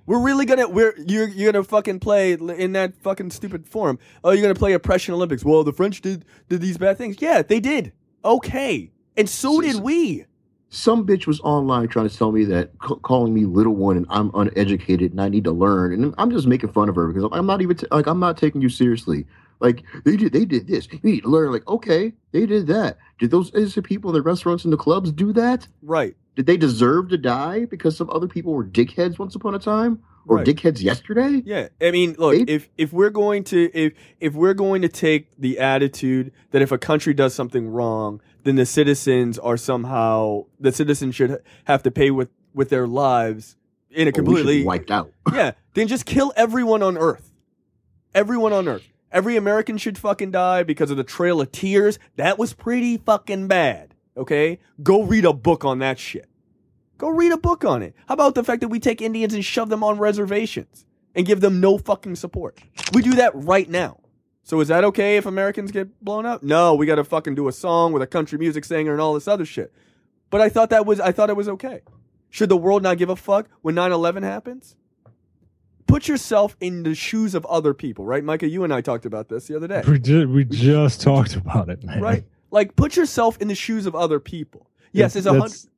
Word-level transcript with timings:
we're 0.07 0.19
really 0.19 0.45
gonna 0.45 0.67
we're 0.67 0.95
you're 1.05 1.27
you're 1.27 1.51
gonna 1.51 1.63
fucking 1.63 1.99
play 1.99 2.31
in 2.31 2.71
that 2.71 2.97
fucking 3.03 3.29
stupid 3.29 3.67
form. 3.67 3.99
Oh, 4.23 4.31
you're 4.31 4.41
gonna 4.41 4.55
play 4.55 4.73
oppression 4.73 5.13
Olympics. 5.13 5.45
Well, 5.45 5.63
the 5.63 5.73
French 5.73 6.01
did 6.01 6.25
did 6.49 6.61
these 6.61 6.77
bad 6.77 6.97
things. 6.97 7.17
Yeah, 7.19 7.43
they 7.43 7.59
did. 7.59 7.93
Okay. 8.25 8.89
And 9.15 9.29
so 9.29 9.61
did 9.61 9.75
we. 9.81 10.25
Some 10.69 11.05
bitch 11.05 11.27
was 11.27 11.39
online 11.41 11.87
trying 11.87 12.09
to 12.09 12.17
tell 12.17 12.31
me 12.31 12.43
that 12.45 12.71
c- 12.87 12.95
calling 13.01 13.33
me 13.33 13.45
little 13.45 13.75
one 13.75 13.95
and 13.95 14.05
I'm 14.09 14.31
uneducated 14.33 15.11
and 15.11 15.21
I 15.21 15.29
need 15.29 15.43
to 15.45 15.51
learn, 15.51 15.93
and 15.93 16.13
I'm 16.17 16.31
just 16.31 16.47
making 16.47 16.71
fun 16.71 16.89
of 16.89 16.95
her 16.95 17.07
because 17.07 17.29
I'm 17.31 17.45
not 17.45 17.61
even 17.61 17.77
t- 17.77 17.87
like 17.91 18.07
I'm 18.07 18.19
not 18.19 18.37
taking 18.37 18.61
you 18.61 18.69
seriously. 18.69 19.25
Like 19.59 19.83
they 20.05 20.15
did, 20.15 20.33
they 20.33 20.45
did 20.45 20.67
this. 20.67 20.87
You 20.91 20.99
need 21.03 21.21
to 21.21 21.29
learn. 21.29 21.51
Like 21.51 21.67
okay, 21.67 22.13
they 22.31 22.45
did 22.45 22.67
that. 22.67 22.97
Did 23.19 23.31
those 23.31 23.53
is 23.53 23.75
the 23.75 23.81
people 23.81 24.09
in 24.09 24.13
the 24.13 24.21
restaurants 24.21 24.63
and 24.63 24.71
the 24.71 24.77
clubs 24.77 25.11
do 25.11 25.33
that? 25.33 25.67
Right. 25.81 26.15
Did 26.38 26.45
they 26.45 26.56
deserve 26.56 27.10
to 27.10 27.17
die 27.17 27.65
because 27.65 27.97
some 27.97 28.10
other 28.12 28.28
people 28.28 28.54
were 28.54 28.63
dickheads 28.63 29.17
once 29.17 29.34
upon 29.34 29.56
a 29.56 29.60
time, 29.60 30.04
or 30.28 30.38
Right. 30.38 30.45
dickheads 30.45 30.84
yesterday? 30.84 31.41
Yeah, 31.43 31.69
I 31.82 31.89
mean, 31.89 32.15
look, 32.19 32.36
if 32.47 32.69
if 32.78 32.93
we're 32.93 33.10
going 33.10 33.43
to 33.45 33.71
if 33.73 33.93
if 34.19 34.36
we're 34.36 34.54
going 34.54 34.84
to 34.84 34.88
take 34.88 35.30
the 35.39 35.58
attitude 35.58 36.32
that 36.52 36.62
if 36.62 36.71
a 36.71 36.78
country 36.78 37.15
does 37.15 37.34
something 37.34 37.67
wrong, 37.69 38.21
then 38.43 38.56
the 38.56 38.67
citizens 38.67 39.39
are 39.39 39.58
somehow 39.58 40.45
the 40.60 40.71
citizens 40.71 41.15
should 41.15 41.41
have 41.65 41.82
to 41.82 41.89
pay 41.89 42.12
with 42.12 42.30
with 42.54 42.69
their 42.69 42.86
lives 42.86 43.56
in 43.89 44.08
a 44.08 44.12
Or 44.12 44.12
we 44.12 44.12
be 44.12 44.15
completely 44.17 44.63
wiped 44.63 44.91
out. 44.91 45.12
yeah, 45.34 45.54
then 45.73 45.88
just 45.88 46.06
kill 46.06 46.32
everyone 46.36 46.84
on 46.84 47.00
Earth. 47.00 47.34
Everyone 48.13 48.54
on 48.54 48.67
Earth. 48.67 48.84
Every 49.12 49.38
American 49.38 49.78
should 49.80 49.97
fucking 49.97 50.30
die 50.32 50.62
because 50.62 50.91
of 50.91 50.97
the 50.97 51.04
Trail 51.04 51.41
of 51.41 51.52
Tears. 51.52 51.97
That 52.17 52.38
was 52.38 52.54
pretty 52.54 52.97
fucking 52.97 53.47
bad. 53.47 53.95
Okay? 54.17 54.60
Go 54.84 55.03
read 55.03 55.25
a 55.25 55.34
book 55.34 55.63
on 55.63 55.80
that 55.80 55.99
shit. 55.99 56.27
Go 56.97 57.10
read 57.10 57.32
a 57.32 57.38
book 57.38 57.63
on 57.63 57.84
it. 57.84 57.95
How 58.08 58.15
about 58.15 58.36
the 58.36 58.43
fact 58.43 58.62
that 58.62 58.69
we 58.69 58.80
take 58.80 59.01
Indians 59.01 59.34
and 59.34 59.45
shove 59.45 59.69
them 59.69 59.84
on 59.84 59.99
reservations 59.99 60.86
and 61.13 61.25
give 61.25 61.41
them 61.41 61.60
no 61.60 61.77
fucking 61.77 62.15
support? 62.15 62.60
We 62.93 63.01
do 63.01 63.13
that 63.13 63.32
right 63.36 63.69
now. 63.69 63.99
So 64.43 64.62
is 64.62 64.69
that 64.69 64.84
okay 64.86 65.17
if 65.17 65.25
Americans 65.25 65.71
get 65.71 66.03
blown 66.03 66.25
up? 66.25 66.41
No, 66.41 66.73
we 66.73 66.86
gotta 66.86 67.03
fucking 67.03 67.36
do 67.36 67.47
a 67.47 67.51
song 67.51 67.91
with 67.91 68.01
a 68.01 68.08
country 68.08 68.38
music 68.38 68.63
singer 68.63 68.93
and 68.93 69.01
all 69.01 69.13
this 69.13 69.27
other 69.27 69.45
shit. 69.45 69.73
But 70.30 70.41
I 70.41 70.49
thought 70.49 70.69
that 70.69 70.86
was 70.86 70.99
I 70.99 71.12
thought 71.12 71.30
it 71.30 71.36
was 71.36 71.49
okay. 71.49 71.82
Should 72.30 72.49
the 72.49 72.58
world 72.58 72.82
not 72.82 72.97
give 72.97 73.10
a 73.10 73.15
fuck 73.15 73.49
when 73.62 73.75
9-11 73.75 74.23
happens? 74.23 74.75
Put 75.86 76.08
yourself 76.08 76.58
in 76.60 76.84
the 76.84 76.95
shoes 76.95 77.34
of 77.36 77.45
other 77.45 77.73
people, 77.73 78.06
right? 78.06 78.23
Micah, 78.23 78.47
you 78.47 78.63
and 78.63 78.73
I 78.73 78.82
talked 78.82 79.06
about 79.06 79.30
this 79.30 79.47
the 79.47 79.56
other 79.56 79.67
day. 79.67 79.84
We 79.88 79.99
just, 79.99 80.27
we 80.27 80.43
just 80.43 81.01
talked 81.01 81.36
about 81.36 81.69
it, 81.69 81.84
man. 81.84 82.01
Right? 82.01 82.25
Like 82.51 82.75
put 82.75 82.95
yourself 82.95 83.38
in 83.41 83.47
the 83.47 83.55
shoes 83.55 83.86
of 83.86 83.95
other 83.95 84.19
people. 84.19 84.67
Yes, 84.91 85.15
it's 85.15 85.27
a 85.27 85.31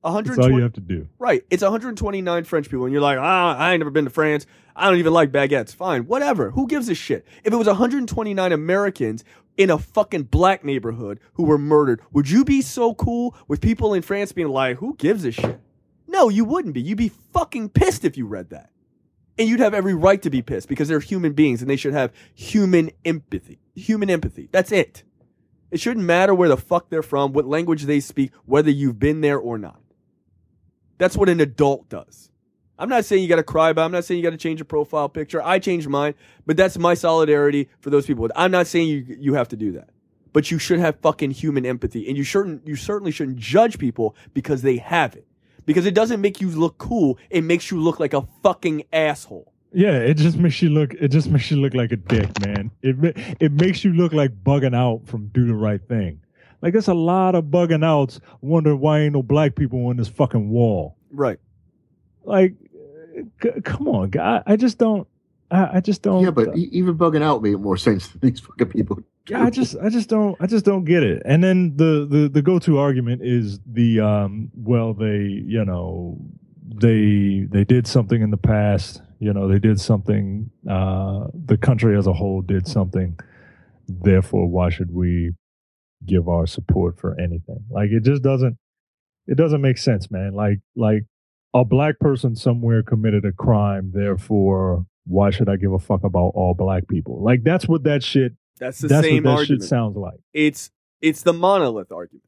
a 0.03 0.11
hundred. 0.11 0.37
That's 0.37 0.47
all 0.47 0.51
you 0.51 0.61
have 0.61 0.73
to 0.73 0.81
do. 0.81 1.07
Right. 1.17 1.43
It's 1.49 1.63
129 1.63 2.43
French 2.45 2.69
people, 2.69 2.85
and 2.85 2.93
you're 2.93 3.01
like, 3.01 3.17
ah, 3.19 3.57
I 3.57 3.73
ain't 3.73 3.79
never 3.79 3.89
been 3.89 4.05
to 4.05 4.11
France. 4.11 4.45
I 4.75 4.89
don't 4.89 4.99
even 4.99 5.13
like 5.13 5.31
baguettes. 5.31 5.75
Fine, 5.75 6.03
whatever. 6.03 6.51
Who 6.51 6.67
gives 6.67 6.87
a 6.89 6.95
shit? 6.95 7.25
If 7.43 7.51
it 7.51 7.55
was 7.57 7.67
129 7.67 8.51
Americans 8.51 9.23
in 9.57 9.69
a 9.69 9.77
fucking 9.77 10.23
black 10.23 10.63
neighborhood 10.63 11.19
who 11.33 11.43
were 11.43 11.57
murdered, 11.57 12.01
would 12.13 12.29
you 12.29 12.45
be 12.45 12.61
so 12.61 12.93
cool 12.93 13.35
with 13.47 13.59
people 13.59 13.93
in 13.93 14.01
France 14.01 14.31
being 14.31 14.47
like, 14.47 14.77
who 14.77 14.95
gives 14.95 15.25
a 15.25 15.31
shit? 15.31 15.59
No, 16.07 16.29
you 16.29 16.45
wouldn't 16.45 16.73
be. 16.73 16.81
You'd 16.81 16.97
be 16.97 17.09
fucking 17.09 17.69
pissed 17.69 18.05
if 18.05 18.17
you 18.17 18.25
read 18.25 18.49
that. 18.51 18.69
And 19.37 19.47
you'd 19.47 19.59
have 19.59 19.73
every 19.73 19.93
right 19.93 20.21
to 20.21 20.29
be 20.29 20.41
pissed 20.41 20.67
because 20.67 20.87
they're 20.87 20.99
human 20.99 21.33
beings 21.33 21.61
and 21.61 21.69
they 21.69 21.75
should 21.75 21.93
have 21.93 22.11
human 22.33 22.89
empathy. 23.05 23.59
Human 23.75 24.09
empathy. 24.09 24.49
That's 24.51 24.71
it. 24.71 25.03
It 25.71 25.79
shouldn't 25.79 26.05
matter 26.05 26.33
where 26.33 26.49
the 26.49 26.57
fuck 26.57 26.89
they're 26.89 27.03
from, 27.03 27.33
what 27.33 27.45
language 27.45 27.83
they 27.83 27.99
speak, 27.99 28.31
whether 28.45 28.71
you've 28.71 28.99
been 28.99 29.21
there 29.21 29.37
or 29.37 29.57
not. 29.57 29.81
That's 30.97 31.15
what 31.15 31.29
an 31.29 31.39
adult 31.39 31.89
does. 31.89 32.31
I'm 32.77 32.89
not 32.89 33.05
saying 33.05 33.21
you 33.21 33.29
got 33.29 33.35
to 33.35 33.43
cry 33.43 33.69
about. 33.69 33.83
it. 33.83 33.85
I'm 33.85 33.91
not 33.91 34.05
saying 34.05 34.19
you 34.19 34.23
got 34.23 34.31
to 34.31 34.37
change 34.37 34.59
your 34.59 34.65
profile 34.65 35.09
picture. 35.09 35.41
I 35.43 35.59
changed 35.59 35.89
mine, 35.89 36.15
but 36.45 36.55
that's 36.55 36.77
my 36.77 36.93
solidarity 36.93 37.69
for 37.81 37.89
those 37.89 38.05
people. 38.05 38.29
I'm 38.35 38.51
not 38.51 38.67
saying 38.67 38.87
you 38.87 39.17
you 39.19 39.33
have 39.33 39.49
to 39.49 39.57
do 39.57 39.73
that, 39.73 39.89
but 40.31 40.49
you 40.49 40.57
should 40.59 40.79
have 40.79 40.99
fucking 41.01 41.31
human 41.31 41.65
empathy, 41.65 42.07
and 42.07 42.17
you 42.17 42.23
shouldn't. 42.23 42.65
You 42.65 42.77
certainly 42.77 43.11
shouldn't 43.11 43.37
judge 43.37 43.77
people 43.79 44.15
because 44.33 44.61
they 44.61 44.77
have 44.77 45.15
it, 45.15 45.27
because 45.65 45.85
it 45.85 45.93
doesn't 45.93 46.21
make 46.21 46.39
you 46.39 46.49
look 46.49 46.77
cool. 46.77 47.17
It 47.29 47.43
makes 47.43 47.69
you 47.69 47.79
look 47.81 47.99
like 47.99 48.13
a 48.13 48.25
fucking 48.43 48.85
asshole. 48.93 49.53
Yeah, 49.71 49.97
it 49.99 50.15
just 50.15 50.37
makes 50.37 50.61
you 50.61 50.69
look. 50.69 50.93
It 50.95 51.09
just 51.09 51.29
makes 51.29 51.51
you 51.51 51.57
look 51.57 51.73
like 51.75 51.91
a 51.91 51.97
dick, 51.97 52.29
man. 52.45 52.71
It 52.81 52.95
it 53.39 53.51
makes 53.51 53.83
you 53.83 53.93
look 53.93 54.13
like 54.13 54.31
bugging 54.43 54.75
out 54.75 55.01
from 55.05 55.27
do 55.27 55.45
the 55.45 55.53
right 55.53 55.81
thing. 55.87 56.21
Like 56.61 56.73
there's 56.73 56.87
a 56.87 56.93
lot 56.93 57.35
of 57.35 57.45
bugging 57.45 57.85
outs. 57.85 58.19
Wonder 58.41 58.75
why 58.75 58.99
ain't 59.01 59.13
no 59.13 59.23
black 59.23 59.55
people 59.55 59.85
on 59.87 59.97
this 59.97 60.09
fucking 60.09 60.49
wall. 60.49 60.97
Right. 61.11 61.39
Like, 62.23 62.55
c- 63.41 63.61
come 63.63 63.87
on, 63.87 64.09
guy. 64.09 64.43
I 64.45 64.55
just 64.55 64.77
don't. 64.77 65.07
I, 65.51 65.77
I 65.77 65.79
just 65.79 66.01
don't. 66.01 66.23
Yeah, 66.23 66.31
but 66.31 66.55
e- 66.57 66.69
even 66.71 66.97
bugging 66.97 67.23
out 67.23 67.41
made 67.41 67.59
more 67.59 67.77
sense 67.87 68.07
than 68.09 68.21
these 68.21 68.39
fucking 68.39 68.69
people. 68.69 68.99
Yeah, 69.27 69.43
I 69.43 69.51
just 69.51 69.75
I 69.77 69.89
just 69.89 70.09
don't 70.09 70.35
I 70.39 70.47
just 70.47 70.65
don't 70.65 70.83
get 70.85 71.03
it. 71.03 71.21
And 71.25 71.43
then 71.43 71.77
the 71.77 72.07
the 72.09 72.27
the 72.27 72.41
go-to 72.41 72.79
argument 72.79 73.21
is 73.23 73.59
the 73.65 73.99
um 73.99 74.49
well 74.55 74.93
they, 74.95 75.19
you 75.45 75.63
know, 75.63 76.17
they 76.65 77.45
they 77.49 77.63
did 77.63 77.85
something 77.87 78.21
in 78.21 78.31
the 78.31 78.37
past, 78.37 79.01
you 79.19 79.33
know, 79.33 79.47
they 79.47 79.59
did 79.59 79.79
something 79.79 80.49
uh 80.69 81.27
the 81.33 81.57
country 81.57 81.97
as 81.97 82.07
a 82.07 82.13
whole 82.13 82.41
did 82.41 82.67
something. 82.67 83.17
Therefore, 83.87 84.47
why 84.47 84.69
should 84.69 84.93
we 84.93 85.31
give 86.05 86.27
our 86.29 86.45
support 86.47 86.99
for 86.99 87.19
anything? 87.19 87.65
Like 87.69 87.89
it 87.91 88.03
just 88.03 88.21
doesn't 88.23 88.57
it 89.27 89.35
doesn't 89.35 89.61
make 89.61 89.77
sense, 89.77 90.09
man. 90.09 90.33
Like 90.33 90.59
like 90.75 91.03
a 91.53 91.65
black 91.65 91.99
person 91.99 92.35
somewhere 92.35 92.83
committed 92.83 93.25
a 93.25 93.31
crime, 93.31 93.91
therefore, 93.93 94.85
why 95.05 95.31
should 95.31 95.49
I 95.49 95.55
give 95.55 95.73
a 95.73 95.79
fuck 95.79 96.03
about 96.03 96.31
all 96.35 96.53
black 96.53 96.87
people? 96.87 97.23
Like 97.23 97.43
that's 97.43 97.67
what 97.67 97.83
that 97.83 98.03
shit. 98.03 98.33
That's 98.59 98.79
the 98.79 98.87
that's 98.87 99.07
same 99.07 99.23
what 99.23 99.29
that 99.31 99.37
argument. 99.37 99.61
shit 99.63 99.69
sounds 99.69 99.97
like. 99.97 100.19
It's 100.33 100.69
it's 101.01 101.23
the 101.23 101.33
monolith 101.33 101.91
argument. 101.91 102.23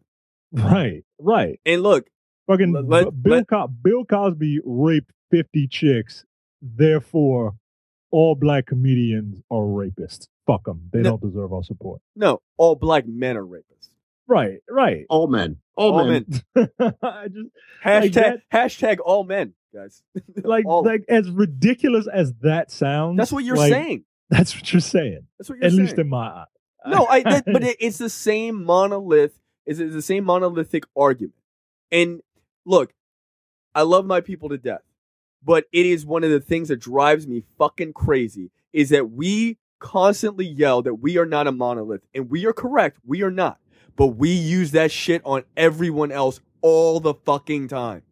Right, 0.53 1.03
right. 1.19 1.59
And 1.65 1.81
look, 1.83 2.07
Fucking 2.47 2.73
Let- 2.73 3.21
Bill, 3.21 3.33
let- 3.37 3.47
Co- 3.47 3.67
Bill 3.67 4.03
Cosby 4.05 4.59
raped 4.65 5.11
fifty 5.29 5.67
chicks, 5.67 6.25
therefore, 6.61 7.55
all 8.11 8.35
black 8.35 8.65
comedians 8.67 9.41
are 9.49 9.61
rapists. 9.61 10.27
Fuck 10.47 10.65
them. 10.65 10.89
They 10.91 10.99
No. 10.99 11.11
don't 11.11 11.21
deserve 11.21 11.53
our 11.53 11.63
support. 11.63 12.01
no, 12.15 12.41
all 12.57 12.75
black 12.75 13.07
men 13.07 13.37
are 13.37 13.45
rapists. 13.45 13.89
Right, 14.27 14.59
right. 14.69 15.05
All 15.09 15.27
men. 15.27 15.57
All, 15.75 15.99
All 15.99 16.07
men. 16.07 16.25
I 16.55 17.27
just 17.27 17.49
Hashtag 17.83 18.13
that- 18.13 18.41
hashtag 18.53 18.97
all 19.03 19.23
men, 19.23 19.53
guys. 19.73 20.03
like 20.43 20.65
All- 20.65 20.83
like 20.83 21.03
as 21.09 21.29
ridiculous 21.29 22.07
as 22.07 22.33
that 22.41 22.71
sounds. 22.71 23.17
that's 23.17 23.31
what 23.31 23.43
you're 23.43 23.57
like, 23.57 23.71
saying. 23.71 24.03
That's 24.29 24.55
what 24.55 24.71
you're 24.71 24.79
saying. 24.79 25.27
That's 25.37 25.49
what 25.49 25.59
you're 25.59 25.69
saying. 25.69 25.73
At 25.73 25.75
saying. 25.77 25.85
least 25.87 25.97
in 25.99 26.07
my 26.09 26.27
eye. 26.27 26.45
no, 26.87 27.05
I. 27.09 27.21
That, 27.23 27.43
but 27.45 27.63
it, 27.63 27.77
it's 27.79 27.97
the 27.97 28.09
same 28.09 28.63
monolith. 28.63 29.33
Is 29.65 29.79
it's 29.79 29.93
the 29.93 30.01
same 30.01 30.23
monolithic 30.23 30.85
argument. 30.95 31.35
And 31.91 32.21
look, 32.65 32.93
I 33.75 33.81
love 33.83 34.05
my 34.05 34.21
people 34.21 34.49
to 34.49 34.57
death, 34.57 34.81
but 35.43 35.65
it 35.71 35.85
is 35.85 36.05
one 36.05 36.23
of 36.23 36.29
the 36.29 36.39
things 36.39 36.69
that 36.69 36.79
drives 36.79 37.27
me 37.27 37.43
fucking 37.57 37.93
crazy. 37.93 38.51
Is 38.73 38.89
that 38.89 39.11
we 39.11 39.57
constantly 39.79 40.45
yell 40.45 40.81
that 40.83 40.95
we 40.95 41.17
are 41.17 41.25
not 41.25 41.47
a 41.47 41.51
monolith, 41.51 42.01
and 42.13 42.29
we 42.29 42.45
are 42.45 42.53
correct. 42.53 42.99
We 43.05 43.23
are 43.23 43.31
not, 43.31 43.59
but 43.95 44.07
we 44.07 44.29
use 44.29 44.71
that 44.71 44.91
shit 44.91 45.21
on 45.25 45.43
everyone 45.57 46.11
else 46.11 46.39
all 46.61 46.99
the 46.99 47.13
fucking 47.13 47.67
time. 47.67 48.03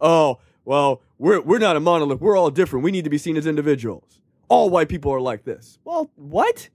Oh 0.00 0.38
well, 0.64 1.02
we're 1.18 1.40
we're 1.40 1.58
not 1.58 1.76
a 1.76 1.80
monolith. 1.80 2.20
We're 2.20 2.36
all 2.36 2.50
different. 2.50 2.84
We 2.84 2.90
need 2.90 3.04
to 3.04 3.10
be 3.10 3.18
seen 3.18 3.36
as 3.36 3.46
individuals. 3.46 4.20
All 4.48 4.68
white 4.68 4.88
people 4.88 5.12
are 5.12 5.20
like 5.20 5.44
this. 5.44 5.78
Well, 5.84 6.10
what? 6.16 6.68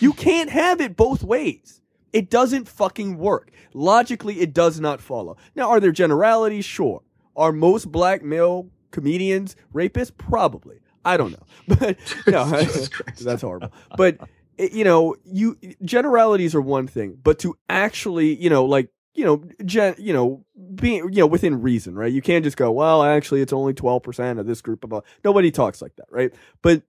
You 0.00 0.12
can't 0.12 0.50
have 0.50 0.80
it 0.82 0.96
both 0.96 1.22
ways. 1.22 1.80
It 2.12 2.28
doesn't 2.28 2.68
fucking 2.68 3.16
work. 3.16 3.50
Logically, 3.72 4.40
it 4.40 4.52
does 4.52 4.78
not 4.80 5.00
follow. 5.00 5.38
Now, 5.56 5.70
are 5.70 5.80
there 5.80 5.92
generalities? 5.92 6.66
Sure. 6.66 7.02
Are 7.34 7.50
most 7.50 7.90
black 7.90 8.22
male 8.22 8.68
comedians 8.92 9.56
rapists? 9.74 10.12
Probably. 10.16 10.80
I 11.04 11.16
don't 11.16 11.32
know. 11.32 11.46
But 11.78 11.98
no, 12.26 12.44
that's 13.20 13.42
horrible. 13.42 13.72
But 13.96 14.18
eh, 14.58 14.68
you 14.72 14.84
know, 14.84 15.16
you 15.24 15.58
generalities 15.84 16.54
are 16.54 16.60
one 16.60 16.86
thing, 16.86 17.18
but 17.22 17.38
to 17.40 17.56
actually, 17.68 18.34
you 18.34 18.50
know, 18.50 18.64
like 18.64 18.88
you 19.14 19.24
know, 19.24 19.44
gen, 19.64 19.94
you 19.98 20.12
know, 20.12 20.44
being 20.74 21.12
you 21.12 21.20
know 21.20 21.26
within 21.26 21.60
reason, 21.60 21.94
right? 21.94 22.12
You 22.12 22.22
can't 22.22 22.44
just 22.44 22.56
go, 22.56 22.70
well, 22.70 23.02
actually, 23.02 23.40
it's 23.42 23.52
only 23.52 23.74
twelve 23.74 24.02
percent 24.02 24.38
of 24.38 24.46
this 24.46 24.60
group 24.60 24.84
of. 24.84 25.04
Nobody 25.24 25.50
talks 25.50 25.82
like 25.82 25.96
that, 25.96 26.06
right? 26.10 26.32
But 26.62 26.82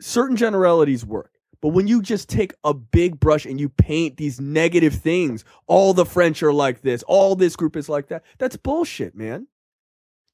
certain 0.00 0.36
generalities 0.36 1.04
work. 1.04 1.32
But 1.60 1.70
when 1.70 1.88
you 1.88 2.02
just 2.02 2.28
take 2.28 2.54
a 2.62 2.72
big 2.72 3.18
brush 3.18 3.44
and 3.44 3.58
you 3.58 3.68
paint 3.68 4.16
these 4.16 4.40
negative 4.40 4.94
things, 4.94 5.44
all 5.66 5.92
the 5.92 6.06
French 6.06 6.42
are 6.42 6.52
like 6.52 6.82
this, 6.82 7.02
all 7.04 7.34
this 7.34 7.56
group 7.56 7.76
is 7.76 7.88
like 7.88 8.08
that, 8.08 8.22
that's 8.38 8.56
bullshit, 8.56 9.16
man. 9.16 9.48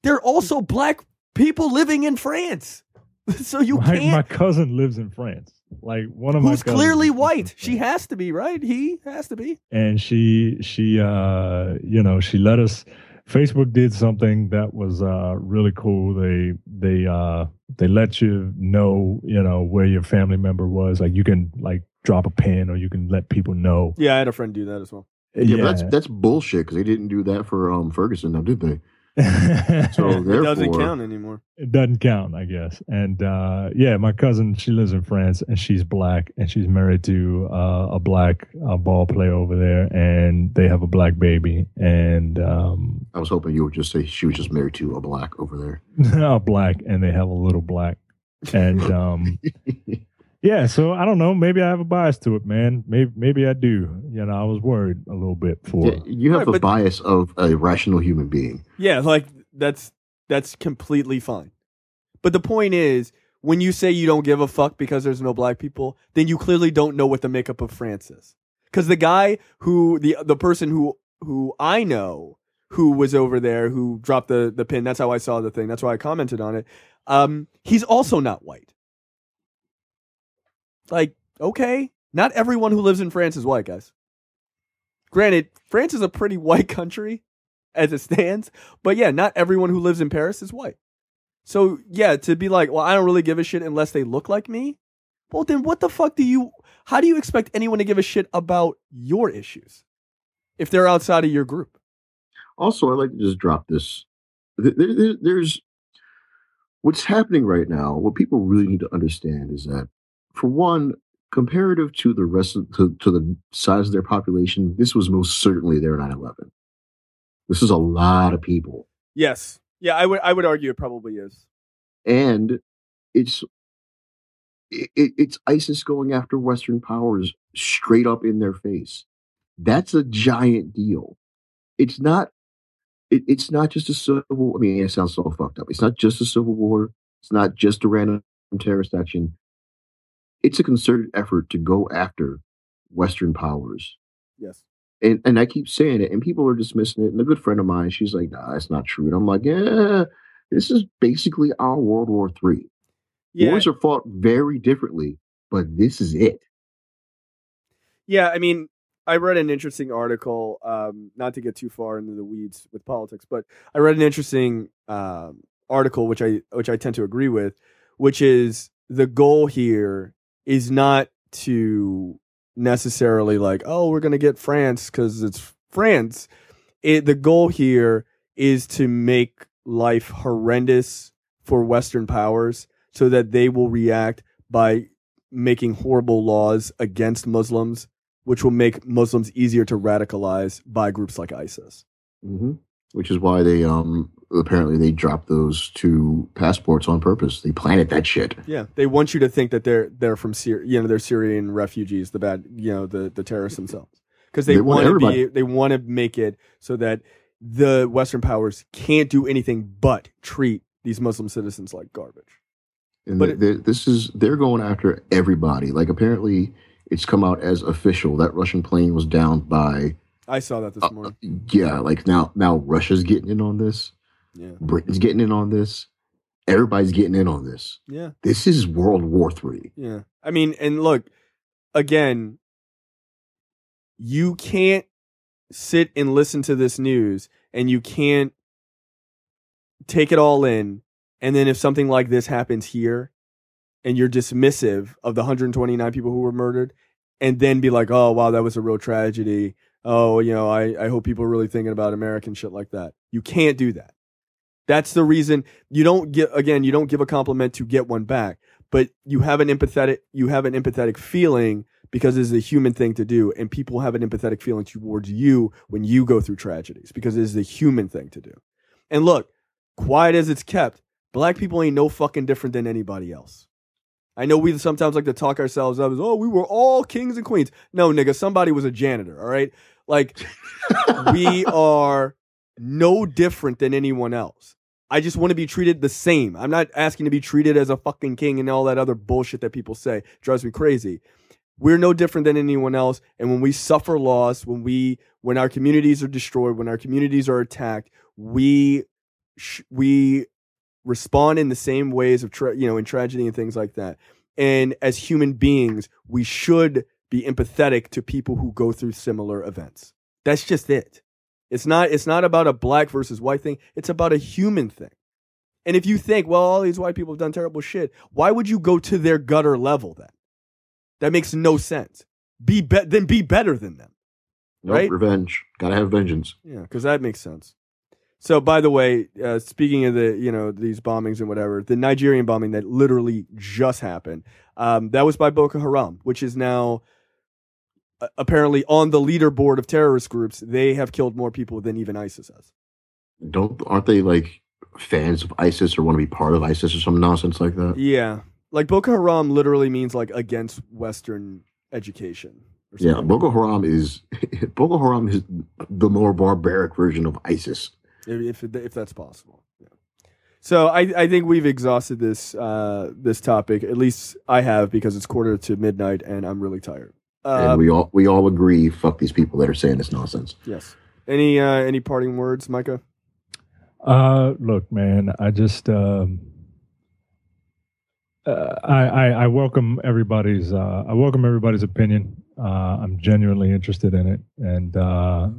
They're 0.03 0.21
also 0.21 0.61
black 0.61 1.03
people 1.35 1.71
living 1.71 2.03
in 2.03 2.15
France. 2.17 2.81
So 3.41 3.59
you 3.59 3.77
my, 3.77 3.85
can't 3.97 4.11
my 4.11 4.21
cousin 4.21 4.77
lives 4.77 4.99
in 4.99 5.09
France. 5.09 5.51
Like 5.81 6.05
one 6.13 6.35
of 6.35 6.43
my 6.43 6.51
who's 6.51 6.61
clearly 6.61 7.09
white. 7.09 7.55
She 7.57 7.77
has 7.77 8.05
to 8.07 8.15
be, 8.15 8.31
right? 8.31 8.61
He 8.61 8.99
has 9.03 9.27
to 9.29 9.35
be. 9.35 9.59
and 9.71 9.99
she 9.99 10.57
she 10.61 10.99
uh 10.99 11.73
you 11.83 12.03
know 12.03 12.19
she 12.19 12.37
let 12.37 12.59
us 12.59 12.85
facebook 13.27 13.73
did 13.73 13.91
something 13.91 14.49
that 14.49 14.75
was 14.75 15.01
uh 15.01 15.33
really 15.39 15.71
cool 15.75 16.13
they 16.13 16.53
they 16.67 17.07
uh 17.07 17.47
they 17.77 17.87
let 17.87 18.21
you 18.21 18.53
know 18.57 19.19
you 19.23 19.41
know 19.41 19.63
where 19.63 19.85
your 19.85 20.03
family 20.03 20.37
member 20.37 20.67
was 20.67 20.99
like 21.01 21.15
you 21.15 21.23
can 21.23 21.51
like 21.59 21.81
drop 22.03 22.27
a 22.27 22.29
pin 22.29 22.69
or 22.69 22.75
you 22.75 22.87
can 22.89 23.09
let 23.09 23.27
people 23.29 23.55
know 23.55 23.95
Yeah, 23.97 24.13
I 24.13 24.19
had 24.19 24.27
a 24.27 24.31
friend 24.31 24.53
do 24.53 24.65
that 24.65 24.81
as 24.81 24.91
well. 24.91 25.07
Yeah, 25.33 25.57
but 25.57 25.63
that's 25.77 25.83
that's 25.91 26.07
bullshit 26.07 26.67
because 26.67 26.77
they 26.77 26.83
didn't 26.83 27.07
do 27.07 27.23
that 27.23 27.47
for 27.47 27.71
um 27.71 27.89
Ferguson, 27.89 28.33
now 28.33 28.41
did 28.41 28.59
they? 28.59 28.79
So 29.17 30.09
It 30.27 30.43
doesn't 30.43 30.73
count 30.73 31.01
anymore. 31.01 31.41
it 31.57 31.71
doesn't 31.71 31.99
count 31.99 32.35
i 32.35 32.43
guess 32.43 32.81
and 32.89 33.23
uh 33.23 33.69
yeah 33.73 33.95
my 33.95 34.11
cousin 34.11 34.55
she 34.55 34.71
lives 34.71 34.91
in 34.91 35.01
france 35.03 35.41
and 35.47 35.57
she's 35.57 35.83
black 35.85 36.31
and 36.37 36.51
she's 36.51 36.67
married 36.67 37.01
to 37.05 37.47
uh, 37.49 37.87
a 37.91 37.99
black 37.99 38.49
uh, 38.69 38.75
ball 38.75 39.05
player 39.05 39.31
over 39.33 39.55
there 39.55 39.83
and 39.93 40.53
they 40.53 40.67
have 40.67 40.81
a 40.81 40.87
black 40.87 41.17
baby 41.17 41.65
and 41.77 42.39
um 42.39 43.05
I 43.13 43.19
was 43.19 43.29
hoping 43.29 43.55
you 43.55 43.63
would 43.63 43.73
just 43.73 43.91
say 43.93 44.05
she 44.05 44.25
was 44.25 44.35
just 44.35 44.51
married 44.51 44.73
to 44.75 44.95
a 44.95 44.99
black 45.01 45.39
over 45.39 45.55
there. 45.57 46.21
are 46.23 46.39
black 46.39 46.75
and 46.85 47.01
they 47.01 47.11
have 47.13 47.29
a 47.29 47.33
little 47.33 47.61
black 47.61 47.97
and 48.53 48.81
um 48.91 49.39
yeah 50.45 50.65
so 50.67 50.93
i 50.93 51.03
don't 51.05 51.17
know 51.17 51.33
maybe 51.33 51.61
i 51.61 51.67
have 51.67 51.79
a 51.79 51.83
bias 51.83 52.17
to 52.17 52.35
it 52.35 52.45
man 52.45 52.83
maybe 52.87 53.11
maybe 53.15 53.45
i 53.47 53.53
do 53.53 54.01
you 54.11 54.25
know 54.25 54.33
i 54.33 54.43
was 54.43 54.61
worried 54.61 54.97
a 55.09 55.13
little 55.13 55.35
bit 55.35 55.59
for 55.63 55.87
Yeah, 55.91 55.99
you 56.05 56.31
have 56.31 56.39
Right, 56.39 56.45
the 56.45 56.51
but- 56.53 56.61
bias 56.61 56.99
of 57.01 57.33
a 57.37 57.55
rational 57.55 57.99
human 57.99 58.27
being. 58.29 58.63
Yeah, 58.77 58.99
like 58.99 59.25
that's 59.53 59.91
that's 60.29 60.55
completely 60.55 61.19
fine. 61.19 61.51
But 62.21 62.33
the 62.33 62.39
point 62.39 62.73
is, 62.73 63.11
when 63.41 63.61
you 63.61 63.71
say 63.71 63.91
you 63.91 64.07
don't 64.07 64.23
give 64.25 64.39
a 64.39 64.47
fuck 64.47 64.77
because 64.77 65.03
there's 65.03 65.21
no 65.21 65.33
black 65.33 65.59
people, 65.59 65.97
then 66.15 66.27
you 66.27 66.37
clearly 66.37 66.71
don't 66.71 66.95
know 66.95 67.05
what 67.07 67.21
the 67.21 67.29
makeup 67.29 67.61
of 67.61 67.69
France 67.71 68.09
is. 68.09 68.35
Because 68.65 68.87
the 68.87 68.95
guy 68.95 69.37
who 69.59 69.99
the 69.99 70.17
the 70.23 70.35
person 70.35 70.69
who 70.69 70.97
who 71.21 71.53
I 71.59 71.83
know 71.83 72.37
who 72.71 72.91
was 72.91 73.13
over 73.13 73.39
there 73.39 73.69
who 73.69 73.99
dropped 74.01 74.27
the 74.27 74.51
the 74.55 74.65
pin. 74.65 74.83
That's 74.83 74.99
how 74.99 75.11
I 75.11 75.19
saw 75.19 75.41
the 75.41 75.51
thing. 75.51 75.67
That's 75.67 75.83
why 75.83 75.93
I 75.93 75.97
commented 75.97 76.41
on 76.41 76.55
it. 76.55 76.65
Um, 77.07 77.47
he's 77.63 77.83
also 77.83 78.19
not 78.19 78.43
white. 78.43 78.73
Like, 80.89 81.15
okay, 81.39 81.91
not 82.13 82.31
everyone 82.33 82.71
who 82.71 82.81
lives 82.81 83.01
in 83.01 83.09
France 83.09 83.35
is 83.35 83.45
white, 83.45 83.65
guys. 83.65 83.91
Granted, 85.11 85.49
France 85.67 85.93
is 85.93 86.01
a 86.01 86.09
pretty 86.09 86.37
white 86.49 86.67
country 86.67 87.23
as 87.73 87.91
it 87.91 87.99
stands, 87.99 88.51
but 88.83 88.97
yeah, 88.97 89.11
not 89.11 89.33
everyone 89.35 89.69
who 89.69 89.79
lives 89.79 90.01
in 90.01 90.09
Paris 90.09 90.41
is 90.41 90.53
white. 90.53 90.77
So 91.43 91.79
yeah, 91.89 92.17
to 92.17 92.35
be 92.35 92.49
like, 92.49 92.71
well, 92.71 92.83
I 92.83 92.95
don't 92.95 93.05
really 93.05 93.21
give 93.21 93.39
a 93.39 93.43
shit 93.43 93.61
unless 93.61 93.91
they 93.91 94.03
look 94.03 94.29
like 94.29 94.49
me. 94.49 94.77
Well, 95.31 95.43
then 95.43 95.63
what 95.63 95.79
the 95.79 95.89
fuck 95.89 96.15
do 96.15 96.23
you? 96.23 96.51
How 96.85 97.01
do 97.01 97.07
you 97.07 97.17
expect 97.17 97.51
anyone 97.53 97.79
to 97.79 97.83
give 97.83 97.97
a 97.97 98.03
shit 98.03 98.27
about 98.33 98.77
your 98.91 99.29
issues 99.29 99.83
if 100.57 100.69
they're 100.69 100.87
outside 100.87 101.25
of 101.25 101.31
your 101.31 101.45
group? 101.45 101.77
Also, 102.57 102.91
I'd 102.91 102.97
like 102.97 103.11
to 103.11 103.17
just 103.17 103.37
drop 103.37 103.67
this. 103.67 104.05
There, 104.57 104.73
there, 104.77 105.13
there's 105.19 105.61
what's 106.81 107.03
happening 107.03 107.45
right 107.45 107.67
now. 107.67 107.95
What 107.95 108.15
people 108.15 108.39
really 108.39 108.67
need 108.67 108.79
to 108.79 108.93
understand 108.93 109.51
is 109.51 109.65
that, 109.65 109.89
for 110.35 110.47
one, 110.47 110.93
comparative 111.31 111.91
to 111.93 112.13
the 112.13 112.25
rest 112.25 112.55
of 112.55 112.71
to, 112.75 112.95
to 113.01 113.11
the 113.11 113.35
size 113.51 113.87
of 113.87 113.91
their 113.93 114.01
population, 114.03 114.75
this 114.77 114.93
was 114.93 115.09
most 115.09 115.39
certainly 115.39 115.79
their 115.79 115.97
9/11. 115.97 116.49
This 117.49 117.61
is 117.61 117.69
a 117.69 117.77
lot 117.77 118.33
of 118.33 118.41
people, 118.41 118.87
Yes, 119.15 119.59
yeah, 119.79 119.95
I 119.95 120.05
would 120.05 120.19
I 120.23 120.33
would 120.33 120.45
argue 120.45 120.69
it 120.71 120.77
probably 120.77 121.15
is. 121.15 121.45
and 122.05 122.59
it's 123.13 123.43
it, 124.71 124.89
it- 124.95 125.13
it's 125.17 125.37
ISIS 125.47 125.83
going 125.83 126.11
after 126.11 126.37
Western 126.37 126.81
powers 126.81 127.33
straight 127.55 128.07
up 128.07 128.25
in 128.25 128.39
their 128.39 128.53
face. 128.53 129.05
That's 129.57 129.93
a 129.93 130.03
giant 130.03 130.73
deal. 130.73 131.17
It's 131.77 131.99
not. 131.99 132.29
It, 133.11 133.23
it's 133.27 133.51
not 133.51 133.69
just 133.69 133.87
a 133.89 133.93
civil. 133.93 134.53
I 134.55 134.59
mean, 134.59 134.83
it 134.83 134.89
sounds 134.91 135.13
so 135.13 135.23
fucked 135.37 135.59
up. 135.59 135.67
It's 135.69 135.81
not 135.81 135.95
just 135.95 136.19
a 136.19 136.25
civil 136.25 136.55
war. 136.55 136.91
It's 137.21 137.31
not 137.31 137.55
just 137.55 137.83
a 137.85 137.87
random 137.87 138.23
terrorist 138.59 138.93
action. 138.93 139.37
It's 140.45 140.59
a 140.59 140.63
concerted 140.63 141.09
effort 141.15 141.49
to 141.49 141.57
go 141.57 141.89
after 141.91 142.39
Western 142.91 143.33
powers. 143.33 143.97
Yes. 144.37 144.61
And 145.01 145.19
and 145.25 145.39
I 145.39 145.47
keep 145.47 145.67
saying 145.67 146.01
it, 146.01 146.11
and 146.11 146.21
people 146.21 146.47
are 146.47 146.53
dismissing 146.53 147.03
it. 147.03 147.11
And 147.11 147.19
a 147.19 147.23
good 147.23 147.41
friend 147.41 147.59
of 147.59 147.65
mine, 147.65 147.89
she's 147.89 148.13
like, 148.13 148.29
"Nah, 148.29 148.53
that's 148.53 148.69
not 148.69 148.85
true." 148.85 149.05
And 149.05 149.13
I'm 149.13 149.25
like, 149.25 149.43
"Yeah, 149.43 150.05
this 150.51 150.71
is 150.71 150.85
basically 151.01 151.51
our 151.59 151.77
World 151.77 152.09
War 152.09 152.29
Three. 152.29 152.69
Yeah, 153.33 153.51
Wars 153.51 153.67
are 153.67 153.73
fought 153.73 154.03
very 154.05 154.59
differently, 154.59 155.17
but 155.51 155.65
this 155.75 155.99
is 155.99 156.13
it." 156.15 156.39
Yeah, 158.07 158.29
I 158.29 158.37
mean, 158.37 158.69
I 159.05 159.17
read 159.17 159.37
an 159.37 159.49
interesting 159.49 159.91
article. 159.91 160.59
Um, 160.63 161.11
not 161.15 161.33
to 161.33 161.41
get 161.41 161.55
too 161.55 161.69
far 161.69 161.97
into 161.97 162.13
the 162.13 162.23
weeds 162.23 162.67
with 162.71 162.85
politics, 162.85 163.25
but 163.29 163.45
I 163.73 163.79
read 163.79 163.95
an 163.95 164.01
interesting 164.01 164.69
um, 164.87 165.41
article, 165.69 166.07
which 166.07 166.21
I 166.21 166.41
which 166.51 166.69
I 166.69 166.77
tend 166.77 166.95
to 166.95 167.03
agree 167.03 167.29
with, 167.29 167.59
which 167.97 168.21
is 168.21 168.69
the 168.89 169.07
goal 169.07 169.47
here 169.47 170.14
is 170.45 170.69
not 170.71 171.09
to 171.31 172.19
necessarily 172.55 173.37
like, 173.37 173.63
oh, 173.65 173.89
we're 173.89 173.99
gonna 173.99 174.17
get 174.17 174.37
France 174.37 174.89
because 174.89 175.23
it's 175.23 175.53
France. 175.69 176.27
It, 176.81 177.05
the 177.05 177.15
goal 177.15 177.49
here 177.49 178.05
is 178.35 178.67
to 178.67 178.87
make 178.87 179.45
life 179.65 180.09
horrendous 180.09 181.11
for 181.43 181.63
Western 181.63 182.07
powers 182.07 182.67
so 182.91 183.09
that 183.09 183.31
they 183.31 183.49
will 183.49 183.69
react 183.69 184.23
by 184.49 184.87
making 185.31 185.73
horrible 185.75 186.23
laws 186.23 186.71
against 186.79 187.27
Muslims, 187.27 187.87
which 188.23 188.43
will 188.43 188.51
make 188.51 188.85
Muslims 188.85 189.31
easier 189.33 189.65
to 189.65 189.77
radicalize 189.77 190.61
by 190.65 190.91
groups 190.91 191.17
like 191.17 191.31
ISIS. 191.31 191.85
hmm 192.23 192.53
which 192.95 193.11
is 193.11 193.19
why 193.19 193.43
they 193.43 193.63
um 193.63 194.09
apparently 194.31 194.77
they 194.77 194.91
dropped 194.91 195.27
those 195.27 195.69
two 195.71 196.27
passports 196.35 196.87
on 196.87 196.99
purpose. 196.99 197.41
They 197.41 197.51
planted 197.51 197.89
that 197.89 198.07
shit. 198.07 198.35
Yeah, 198.47 198.65
they 198.75 198.85
want 198.85 199.13
you 199.13 199.19
to 199.19 199.29
think 199.29 199.51
that 199.51 199.63
they're 199.65 199.89
they're 199.89 200.15
from 200.15 200.33
Syria, 200.33 200.65
you 200.65 200.81
know, 200.81 200.87
they're 200.87 200.99
Syrian 200.99 201.51
refugees, 201.51 202.11
the 202.11 202.19
bad, 202.19 202.45
you 202.55 202.71
know, 202.73 202.85
the 202.87 203.09
the 203.13 203.23
terrorists 203.23 203.57
themselves, 203.57 204.01
because 204.31 204.45
they, 204.45 204.55
They 204.55 204.61
want 204.61 204.85
want 204.85 204.99
to 205.01 205.07
be, 205.11 205.25
they 205.25 205.43
want 205.43 205.71
to 205.71 205.79
make 205.79 206.17
it 206.17 206.37
so 206.59 206.75
that 206.77 207.01
the 207.41 207.87
Western 207.91 208.21
powers 208.21 208.63
can't 208.71 209.09
do 209.09 209.27
anything 209.27 209.69
but 209.81 210.09
treat 210.21 210.63
these 210.83 211.01
Muslim 211.01 211.27
citizens 211.29 211.73
like 211.73 211.91
garbage. 211.93 212.23
And 213.05 213.19
But 213.19 213.41
it- 213.41 213.65
this 213.65 213.87
is 213.87 214.09
they're 214.15 214.37
going 214.37 214.61
after 214.61 215.03
everybody. 215.11 215.71
Like 215.71 215.89
apparently 215.89 216.53
it's 216.89 217.05
come 217.05 217.23
out 217.23 217.41
as 217.41 217.61
official 217.61 218.15
that 218.17 218.33
Russian 218.33 218.63
plane 218.63 218.93
was 218.93 219.05
downed 219.05 219.49
by 219.49 219.95
I 220.27 220.39
saw 220.39 220.59
that 220.61 220.73
this 220.73 220.83
Uh, 220.83 220.89
morning. 220.91 221.15
yeah, 221.51 221.79
like 221.79 222.07
now 222.07 222.31
now 222.35 222.57
Russia's 222.57 223.03
getting 223.03 223.29
in 223.29 223.41
on 223.41 223.57
this. 223.57 223.91
Yeah, 224.33 224.51
Britain's 224.59 224.97
getting 224.99 225.19
in 225.19 225.31
on 225.31 225.49
this. 225.49 225.87
Everybody's 226.47 226.91
getting 226.91 227.15
in 227.15 227.27
on 227.27 227.45
this. 227.45 227.79
yeah, 227.87 228.11
This 228.21 228.45
is 228.47 228.67
World 228.67 229.03
War 229.03 229.31
Three. 229.31 229.71
yeah. 229.75 230.01
I 230.23 230.31
mean, 230.31 230.55
and 230.59 230.81
look, 230.83 231.07
again, 231.73 232.39
you 233.97 234.35
can't 234.35 234.85
sit 235.51 235.91
and 235.95 236.13
listen 236.13 236.41
to 236.43 236.55
this 236.55 236.77
news, 236.79 237.29
and 237.53 237.69
you 237.69 237.79
can't 237.81 238.33
take 239.87 240.11
it 240.11 240.19
all 240.19 240.43
in, 240.45 240.81
and 241.21 241.35
then 241.35 241.47
if 241.47 241.57
something 241.57 241.87
like 241.87 242.09
this 242.09 242.27
happens 242.27 242.67
here, 242.67 243.11
and 243.83 243.97
you're 243.97 244.09
dismissive 244.09 244.95
of 245.03 245.13
the 245.15 245.21
129 245.21 245.91
people 245.91 246.11
who 246.11 246.19
were 246.21 246.31
murdered, 246.31 246.73
and 247.21 247.39
then 247.39 247.61
be 247.61 247.69
like, 247.69 247.89
"Oh, 247.91 248.11
wow, 248.11 248.31
that 248.31 248.43
was 248.43 248.57
a 248.57 248.61
real 248.61 248.77
tragedy." 248.79 249.55
Oh, 249.87 250.19
you 250.19 250.33
know, 250.33 250.49
I, 250.49 250.85
I 250.85 250.89
hope 250.89 251.03
people 251.03 251.23
are 251.23 251.29
really 251.29 251.47
thinking 251.47 251.71
about 251.71 251.93
American 251.93 252.33
shit 252.33 252.51
like 252.51 252.71
that. 252.71 252.93
You 253.11 253.21
can't 253.21 253.55
do 253.55 253.71
that. 253.73 253.93
That's 254.67 254.93
the 254.93 255.03
reason 255.03 255.43
you 255.69 255.83
don't 255.83 256.11
get 256.11 256.31
again, 256.33 256.63
you 256.63 256.71
don't 256.71 256.87
give 256.87 257.01
a 257.01 257.05
compliment 257.05 257.53
to 257.53 257.65
get 257.65 257.87
one 257.87 258.03
back, 258.03 258.39
but 258.71 258.89
you 259.05 259.19
have 259.19 259.39
an 259.39 259.47
empathetic 259.47 259.99
you 260.11 260.27
have 260.27 260.45
an 260.45 260.55
empathetic 260.55 260.97
feeling 260.97 261.65
because 261.91 262.17
it's 262.17 262.31
a 262.31 262.39
human 262.39 262.73
thing 262.73 262.95
to 262.95 263.05
do 263.05 263.31
and 263.37 263.51
people 263.51 263.81
have 263.81 263.93
an 263.93 264.01
empathetic 264.01 264.41
feeling 264.41 264.65
towards 264.65 265.09
you 265.09 265.51
when 265.67 265.83
you 265.83 266.03
go 266.03 266.19
through 266.19 266.37
tragedies 266.37 266.91
because 266.91 267.15
it 267.15 267.21
is 267.21 267.35
the 267.35 267.43
human 267.43 267.87
thing 267.87 268.09
to 268.09 268.19
do. 268.19 268.33
And 268.89 269.05
look, 269.05 269.29
quiet 269.77 270.15
as 270.15 270.29
it's 270.29 270.43
kept, 270.43 270.81
black 271.13 271.37
people 271.37 271.61
ain't 271.61 271.75
no 271.75 271.89
fucking 271.89 272.25
different 272.25 272.53
than 272.53 272.65
anybody 272.65 273.11
else. 273.11 273.47
I 274.17 274.25
know 274.25 274.37
we 274.37 274.57
sometimes 274.57 274.95
like 274.95 275.05
to 275.05 275.13
talk 275.13 275.39
ourselves 275.39 275.79
up 275.79 275.91
as, 275.91 275.99
oh, 275.99 276.15
we 276.15 276.27
were 276.27 276.45
all 276.45 276.83
kings 276.83 277.17
and 277.17 277.25
queens. 277.25 277.51
No, 277.73 277.91
nigga, 277.91 278.15
somebody 278.15 278.51
was 278.51 278.63
a 278.63 278.71
janitor, 278.71 279.19
all 279.19 279.27
right? 279.27 279.51
Like, 279.87 280.25
we 281.11 281.45
are 281.45 282.15
no 282.57 283.05
different 283.05 283.59
than 283.59 283.73
anyone 283.73 284.13
else. 284.13 284.55
I 284.89 285.01
just 285.01 285.17
want 285.17 285.31
to 285.31 285.35
be 285.35 285.47
treated 285.47 285.81
the 285.81 285.89
same. 285.89 286.35
I'm 286.35 286.51
not 286.51 286.67
asking 286.75 287.05
to 287.05 287.09
be 287.09 287.19
treated 287.19 287.57
as 287.57 287.69
a 287.69 287.77
fucking 287.77 288.15
king 288.17 288.39
and 288.39 288.49
all 288.49 288.63
that 288.65 288.77
other 288.77 288.95
bullshit 288.95 289.41
that 289.41 289.51
people 289.51 289.75
say. 289.75 290.03
drives 290.21 290.45
me 290.45 290.51
crazy. 290.51 291.01
We're 291.57 291.77
no 291.77 291.93
different 291.93 292.25
than 292.25 292.37
anyone 292.37 292.75
else. 292.75 293.01
And 293.17 293.31
when 293.31 293.41
we 293.41 293.51
suffer 293.51 293.97
loss, 293.97 294.45
when 294.45 294.63
we, 294.63 294.99
when 295.21 295.37
our 295.37 295.49
communities 295.49 296.03
are 296.03 296.07
destroyed, 296.07 296.57
when 296.57 296.67
our 296.67 296.77
communities 296.77 297.29
are 297.29 297.39
attacked, 297.39 297.89
we, 298.15 298.83
sh- 299.37 299.61
we 299.69 300.27
respond 300.83 301.39
in 301.39 301.49
the 301.49 301.55
same 301.55 301.91
ways 301.91 302.23
of, 302.23 302.31
tra- 302.31 302.55
you 302.55 302.67
know, 302.67 302.77
in 302.77 302.85
tragedy 302.85 303.25
and 303.25 303.35
things 303.35 303.55
like 303.55 303.73
that. 303.73 303.97
And 304.37 304.75
as 304.81 304.97
human 304.97 305.33
beings, 305.33 305.89
we 306.07 306.23
should 306.23 306.85
be 307.09 307.23
empathetic 307.23 307.89
to 307.89 308.01
people 308.01 308.37
who 308.37 308.51
go 308.51 308.71
through 308.71 308.91
similar 308.93 309.43
events. 309.43 309.93
That's 310.23 310.45
just 310.45 310.69
it. 310.69 311.01
It's 311.51 311.65
not 311.65 311.91
it's 311.91 312.07
not 312.07 312.23
about 312.23 312.47
a 312.47 312.53
black 312.53 312.89
versus 312.89 313.21
white 313.21 313.41
thing. 313.41 313.57
It's 313.75 313.89
about 313.89 314.13
a 314.13 314.17
human 314.17 314.69
thing. 314.69 314.89
And 315.65 315.75
if 315.75 315.85
you 315.85 315.97
think, 315.97 316.27
well, 316.27 316.41
all 316.41 316.61
these 316.61 316.79
white 316.79 316.95
people 316.95 317.13
have 317.13 317.19
done 317.19 317.31
terrible 317.31 317.61
shit, 317.61 317.91
why 318.11 318.31
would 318.31 318.47
you 318.49 318.59
go 318.59 318.77
to 318.79 318.97
their 318.97 319.17
gutter 319.17 319.57
level 319.57 319.93
then? 319.95 320.09
That 321.01 321.11
makes 321.11 321.33
no 321.33 321.57
sense. 321.57 322.05
Be, 322.43 322.61
be- 322.61 322.85
then 322.85 323.05
be 323.05 323.21
better 323.21 323.57
than 323.57 323.77
them. 323.77 323.91
Nope, 324.63 324.75
Right? 324.75 324.89
revenge. 324.89 325.43
Gotta 325.57 325.75
have 325.75 325.91
vengeance. 325.91 326.35
Yeah, 326.43 326.61
because 326.61 326.83
that 326.83 327.01
makes 327.01 327.19
sense. 327.19 327.55
So, 328.19 328.41
by 328.41 328.59
the 328.61 328.71
way, 328.71 329.09
uh, 329.23 329.37
speaking 329.39 329.85
of 329.85 329.93
the 329.93 330.17
you 330.17 330.31
know 330.31 330.51
these 330.51 330.79
bombings 330.79 331.19
and 331.19 331.29
whatever, 331.29 331.61
the 331.61 331.75
Nigerian 331.75 332.25
bombing 332.25 332.51
that 332.51 332.65
literally 332.65 333.25
just 333.35 333.81
happened, 333.81 334.23
um, 334.57 334.89
that 334.91 335.05
was 335.05 335.17
by 335.17 335.29
Boko 335.29 335.59
Haram, 335.59 335.99
which 336.03 336.23
is 336.23 336.35
now 336.35 336.81
apparently 338.17 338.63
on 338.65 338.89
the 338.91 338.99
leaderboard 338.99 339.57
of 339.57 339.67
terrorist 339.67 340.09
groups. 340.09 340.39
They 340.39 340.73
have 340.73 340.91
killed 340.91 341.15
more 341.15 341.31
people 341.31 341.61
than 341.61 341.77
even 341.77 341.95
ISIS 341.95 342.29
has. 342.29 342.51
Don't 343.29 343.61
aren't 343.65 343.85
they 343.85 344.01
like 344.01 344.41
fans 344.77 345.23
of 345.23 345.33
ISIS 345.37 345.77
or 345.77 345.83
want 345.83 345.95
to 345.95 345.97
be 345.97 346.07
part 346.07 346.33
of 346.33 346.43
ISIS 346.43 346.75
or 346.75 346.79
some 346.79 346.99
nonsense 346.99 347.39
like 347.39 347.55
that? 347.55 347.77
Yeah, 347.77 348.21
like 348.51 348.67
Boko 348.67 348.91
Haram 348.91 349.29
literally 349.29 349.69
means 349.69 349.93
like 349.95 350.11
against 350.11 350.59
Western 350.71 351.41
education. 351.71 352.41
Or 352.71 352.77
Yeah. 352.79 353.01
Boko 353.01 353.29
Haram 353.29 353.63
is 353.63 354.01
Boko 354.55 354.77
Haram 354.77 355.07
is 355.07 355.23
the 355.69 355.89
more 355.89 356.13
barbaric 356.13 356.75
version 356.75 357.05
of 357.05 357.17
ISIS. 357.25 357.71
if 358.07 358.43
if, 358.43 358.55
if 358.55 358.73
that's 358.73 358.93
possible. 358.93 359.43
Yeah. 359.59 359.67
So 360.41 360.67
I, 360.67 360.81
I 360.95 361.07
think 361.07 361.25
we've 361.25 361.45
exhausted 361.45 361.99
this 361.99 362.35
uh, 362.35 362.91
this 362.95 363.21
topic. 363.21 363.63
At 363.63 363.77
least 363.77 364.17
I 364.27 364.41
have 364.41 364.71
because 364.71 364.95
it's 364.95 365.05
quarter 365.05 365.37
to 365.37 365.55
midnight 365.55 366.01
and 366.01 366.25
I'm 366.25 366.41
really 366.41 366.59
tired. 366.59 366.93
And 367.25 367.51
Um, 367.51 367.59
we 367.59 367.69
all 367.69 367.89
we 367.91 368.07
all 368.07 368.27
agree, 368.27 368.69
fuck 368.69 368.99
these 368.99 369.11
people 369.11 369.39
that 369.39 369.49
are 369.49 369.53
saying 369.55 369.77
this 369.77 369.91
nonsense. 369.91 370.35
yes. 370.45 370.75
Any 371.07 371.39
uh, 371.39 371.45
any 371.45 371.79
parting 371.79 372.17
words, 372.17 372.47
Micah? 372.49 372.79
Uh, 373.83 374.33
look, 374.39 374.71
man, 374.71 375.13
I 375.19 375.29
just 375.31 375.69
um, 375.69 376.19
uh, 378.25 378.55
I, 378.63 378.85
I 378.87 379.07
I 379.23 379.27
welcome 379.27 379.79
everybody's 379.83 380.51
uh, 380.53 380.83
I 380.87 380.93
welcome 380.93 381.25
everybody's 381.25 381.63
opinion. 381.63 382.23
Uh, 382.37 382.77
I'm 382.81 382.97
genuinely 382.97 383.51
interested 383.51 383.93
in 383.93 384.07
it, 384.07 384.19
and 384.39 384.75
uh, 384.75 385.29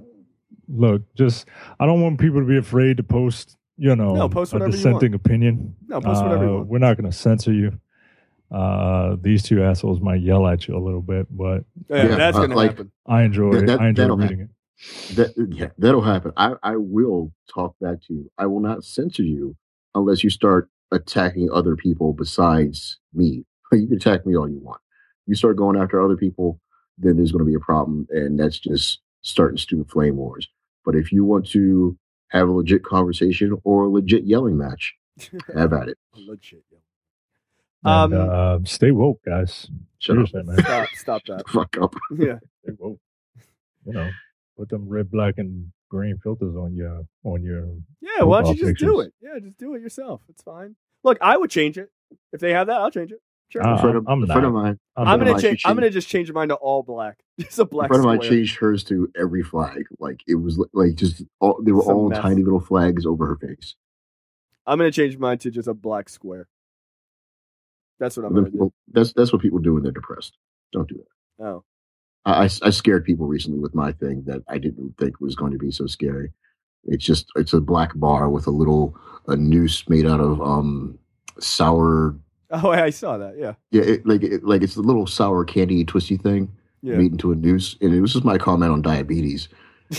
look, 0.69 1.03
just 1.15 1.47
I 1.81 1.87
don't 1.87 2.01
want 2.01 2.21
people 2.21 2.41
to 2.41 2.47
be 2.47 2.57
afraid 2.59 2.97
to 2.99 3.03
post, 3.03 3.57
you 3.77 3.95
know, 3.97 4.15
No, 4.15 4.29
post 4.29 4.53
a 4.53 4.57
whatever 4.57 4.71
you 4.71 4.77
dissenting 4.77 5.15
opinion. 5.15 5.75
No, 5.89 6.01
post 6.01 6.23
whatever 6.23 6.45
you 6.45 6.51
Uh, 6.51 6.57
want. 6.59 6.69
We're 6.69 6.79
not 6.79 6.97
going 6.97 7.11
to 7.11 7.17
censor 7.17 7.53
you. 7.53 7.79
Uh, 8.51 9.17
these 9.21 9.43
two 9.43 9.63
assholes 9.63 10.01
might 10.01 10.21
yell 10.21 10.47
at 10.47 10.69
you 10.69 10.77
a 10.77 10.79
little 10.83 11.01
bit, 11.03 11.27
but 11.31 11.65
Yeah, 11.89 12.09
Yeah, 12.09 12.17
that's 12.17 12.37
uh, 12.37 12.43
gonna 12.43 12.55
like- 12.57 12.71
happen. 12.73 12.93
I 13.07 13.23
enjoy 13.23 13.53
That- 13.55 13.63
it. 13.63 13.67
that- 13.67 13.81
I 13.81 13.89
enjoy 13.89 14.03
that'll 14.03 14.21
it. 14.23 14.49
That 15.17 15.33
yeah, 15.53 15.71
that'll 15.79 16.03
happen. 16.03 16.33
I 16.37 16.55
I 16.63 16.77
will 16.77 17.33
talk 17.53 17.75
back 17.81 18.03
to 18.07 18.15
you. 18.15 18.31
I 18.39 18.47
will 18.47 18.61
not 18.61 18.85
censor 18.85 19.23
you 19.23 19.57
unless 19.95 20.23
you 20.23 20.29
start 20.31 20.69
attacking 20.93 21.51
other 21.51 21.77
people 21.77 22.13
besides 22.13 22.99
me. 23.15 23.45
You 23.73 23.89
can 23.89 23.97
attack 23.97 24.25
me 24.27 24.37
all 24.37 24.49
you 24.49 24.61
want. 24.61 24.81
You 25.27 25.35
start 25.35 25.57
going 25.57 25.77
after 25.77 26.01
other 26.01 26.17
people, 26.17 26.61
then 26.99 27.17
there's 27.17 27.33
going 27.33 27.45
to 27.45 27.49
be 27.51 27.55
a 27.55 27.59
problem, 27.61 28.07
and 28.11 28.39
that's 28.39 28.61
just 28.61 29.01
starting 29.23 29.57
stupid 29.59 29.91
flame 29.91 30.17
wars. 30.17 30.49
But 30.85 30.95
if 30.95 31.11
you 31.11 31.25
want 31.25 31.47
to 31.49 31.99
have 32.29 32.49
a 32.49 32.53
legit 32.53 32.85
conversation 32.85 33.57
or 33.65 33.85
a 33.87 33.89
legit 33.89 34.25
yelling 34.25 34.57
match, 34.57 34.95
have 35.55 35.73
at 35.73 35.89
it. 35.89 35.99
Legit. 36.15 36.63
Yeah. 37.87 38.05
And, 38.05 38.15
Um, 38.15 38.31
uh, 38.31 38.59
stay 38.65 38.91
woke, 38.91 39.21
guys. 39.25 39.69
Shut 39.99 40.19
up. 40.19 40.29
Seriously, 40.29 40.43
man. 40.43 40.59
Stop 40.65 40.89
stop 40.95 41.23
that. 41.27 41.49
Fuck 41.49 41.77
up. 41.81 41.95
Yeah. 42.17 42.39
Stay 42.65 42.73
woke. 42.79 42.99
You 43.87 43.93
know, 43.93 44.11
put 44.59 44.69
them 44.69 44.89
red, 44.89 45.11
black, 45.11 45.35
and 45.39 45.71
green 45.89 46.19
filters 46.23 46.57
on 46.57 46.75
your 46.75 47.07
on 47.25 47.43
your. 47.43 47.67
Yeah, 48.01 48.25
why 48.25 48.43
don't 48.43 48.57
you 48.57 48.63
Profile 48.65 48.73
just 48.75 48.79
do 48.85 49.01
it? 49.01 49.15
Yeah, 49.21 49.39
just 49.41 49.59
do 49.59 49.75
it 49.75 49.81
yourself. 49.81 50.23
It's 50.29 50.43
fine. 50.43 50.77
Look, 51.05 51.19
I 51.21 51.37
would 51.37 51.51
change 51.51 51.79
it. 51.79 51.91
If 52.33 52.41
they 52.41 52.53
have 52.53 52.67
that, 52.67 52.77
I'll 52.81 52.91
change 52.91 53.13
it. 53.13 53.21
Sure. 53.49 53.65
Uh, 53.65 53.77
a 53.77 53.81
friend 53.81 53.97
of, 53.97 54.09
I'm 54.09 54.25
a 54.25 54.27
friend 54.27 54.45
of 54.45 54.53
mine. 54.53 54.79
I'm 54.97 55.07
I'm 55.07 55.19
gonna 55.21 55.41
change. 55.41 55.61
she 55.61 55.69
I'm 55.69 55.77
gonna 55.77 55.89
just 55.91 56.09
change 56.09 56.33
mine 56.33 56.49
to 56.49 56.57
all 56.57 56.83
black. 56.83 57.19
Just 57.39 57.59
a 57.59 57.63
A 57.63 57.65
black 57.65 57.89
friend 57.89 58.01
of 58.01 58.07
mine 58.07 58.21
changed 58.21 58.57
hers 58.57 58.83
to 58.85 59.09
every 59.17 59.43
flag. 59.45 59.85
Like 60.01 60.23
it 60.27 60.35
was 60.35 60.59
like 60.73 60.97
just 60.97 61.23
all 61.39 61.63
they 61.63 61.71
were 61.71 61.81
It's 61.81 61.89
all 61.89 62.09
mess. 62.09 62.19
tiny 62.19 62.43
little 62.43 62.61
flags 62.61 63.07
over 63.07 63.27
her 63.27 63.37
face. 63.37 63.77
I'm 64.67 64.79
gonna 64.79 64.91
change 64.91 65.17
mine 65.19 65.39
to 65.39 65.51
just 65.53 65.69
a 65.69 65.75
black 65.75 66.09
square. 66.09 66.49
That's 67.99 68.17
what 68.17 68.27
I'm 68.27 68.35
gonna 68.35 68.47
do. 68.47 68.53
people, 68.53 68.73
that's 68.93 69.13
that's 69.13 69.33
what 69.33 69.43
people 69.43 69.59
do 69.59 69.75
when 69.75 69.83
they're 69.83 69.93
depressed. 69.93 70.37
Don't 70.73 70.89
do 70.89 70.97
that. 70.97 71.45
Oh, 71.45 71.65
I, 72.25 72.45
I, 72.45 72.45
I 72.45 72.71
scared 72.71 73.05
people 73.05 73.27
recently 73.27 73.59
with 73.59 73.75
my 73.75 73.93
thing 73.93 74.25
that 74.27 74.43
I 74.49 74.59
didn't 74.59 74.95
think 74.99 75.21
was 75.21 75.35
going 75.35 75.53
to 75.53 75.59
be 75.59 75.71
so 75.71 75.87
scary. 75.87 76.33
It's 76.85 77.05
just 77.05 77.27
it's 77.37 77.53
a 77.53 77.61
black 77.61 77.93
bar 77.95 78.29
with 78.29 78.47
a 78.47 78.51
little 78.51 78.97
a 79.29 79.37
noose 79.37 79.89
made 79.89 80.07
out 80.07 80.21
of 80.21 80.41
um 80.41 80.99
sour 81.39 82.17
oh, 82.51 82.71
I 82.71 82.91
saw 82.91 83.19
that. 83.19 83.37
Yeah, 83.39 83.55
yeah 83.71 83.83
it, 83.83 84.07
like 84.07 84.23
it, 84.23 84.45
like 84.45 84.63
it's 84.63 84.77
a 84.77 84.83
little 84.83 85.07
sour 85.07 85.45
candy 85.45 85.85
twisty 85.85 86.17
thing 86.17 86.53
yeah. 86.83 86.97
made 86.97 87.13
into 87.13 87.33
a 87.33 87.35
noose 87.35 87.77
and 87.81 87.95
it 87.95 88.01
was 88.01 88.13
just 88.13 88.25
my 88.25 88.39
comment 88.39 88.73
on 88.73 88.83
diabetes 88.83 89.49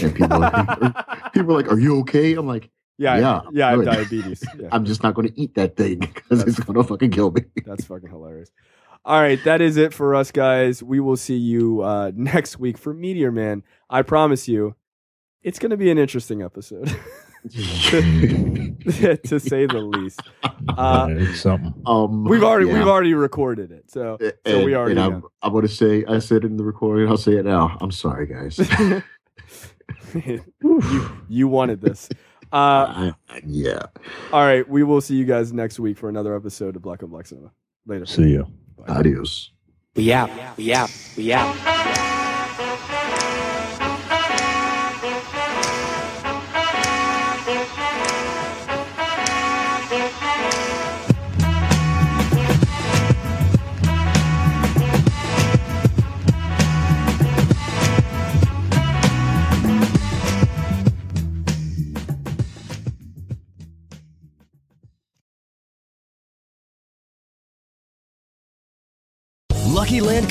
and 0.02 0.16
people 0.16 0.44
are, 0.44 1.30
people 1.34 1.52
are 1.52 1.62
like 1.62 1.72
are 1.72 1.80
you 1.80 2.00
okay 2.00 2.34
I'm 2.34 2.48
like 2.48 2.70
Yeah, 2.98 3.14
I- 3.14 3.20
Yeah, 3.20 3.42
yeah, 3.54 3.68
I 3.68 3.70
have 3.72 3.80
good. 3.80 3.86
diabetes. 3.86 4.44
Yeah, 4.60 4.70
I'm 4.72 4.86
just 4.86 5.04
not 5.04 5.14
going 5.14 5.28
to 5.28 5.40
eat 5.40 5.54
that 5.56 5.76
thing 5.76 6.00
because 6.00 6.44
it's 6.44 6.60
going 6.60 6.76
to 6.76 6.84
fucking 6.84 7.12
kill 7.12 7.32
me. 7.32 7.42
that's 7.66 7.86
fucking 7.86 8.10
hilarious. 8.10 8.50
All 9.06 9.22
right, 9.22 9.42
that 9.46 9.62
is 9.62 9.78
it 9.78 9.94
for 9.94 10.16
us, 10.16 10.32
guys. 10.32 10.84
We 10.84 11.00
will 11.00 11.16
see 11.16 11.38
you 11.38 11.82
uh, 11.82 12.12
next 12.16 12.60
week 12.60 12.78
for 12.78 12.94
Meteor 12.94 13.32
Man. 13.32 13.64
I 13.90 14.02
promise 14.02 14.48
you, 14.48 14.76
it's 15.44 15.60
going 15.60 15.70
to 15.70 15.78
be 15.78 15.90
an 15.92 15.98
interesting 15.98 16.42
episode. 16.42 16.88
to 17.50 19.40
say 19.40 19.66
the 19.68 19.80
least. 19.80 20.20
Uh, 20.68 21.34
something. 21.36 21.74
Um, 21.86 22.26
we've 22.26 22.44
already 22.44 22.68
yeah. 22.68 22.74
we've 22.74 22.88
already 22.88 23.14
recorded 23.14 23.72
it, 23.72 23.90
so 23.90 24.18
so 24.20 24.32
and, 24.46 24.66
we 24.66 24.76
already 24.76 25.00
and. 25.00 25.16
I'm, 25.16 25.24
I'm 25.42 25.52
going 25.54 25.66
to 25.66 25.74
say, 25.74 26.04
I 26.06 26.20
said 26.20 26.44
it 26.44 26.48
in 26.48 26.58
the 26.58 26.66
recording. 26.66 27.08
I'll 27.08 27.16
say 27.16 27.38
it 27.38 27.46
now. 27.46 27.78
I'm 27.80 27.92
sorry, 27.92 28.28
guys. 28.28 28.60
you, 30.14 30.44
you 31.30 31.48
wanted 31.48 31.80
this. 31.80 32.10
Uh, 32.52 33.12
yeah. 33.46 33.80
all 34.32 34.42
right, 34.42 34.68
we 34.68 34.84
will 34.84 35.02
see 35.02 35.16
you 35.16 35.26
guys 35.26 35.52
next 35.52 35.80
week 35.80 35.98
for 35.98 36.10
another 36.10 36.36
episode 36.36 36.76
of 36.76 36.82
Black 36.82 37.04
on 37.04 37.10
Black 37.10 37.28
Cinema. 37.28 37.52
Later. 37.86 38.06
See 38.06 38.30
you. 38.30 38.48
Adios. 38.88 39.52
We 39.96 40.14
out. 40.14 40.30
We 40.58 40.74
out. 40.74 40.92
We 41.18 41.34
out. 41.34 42.14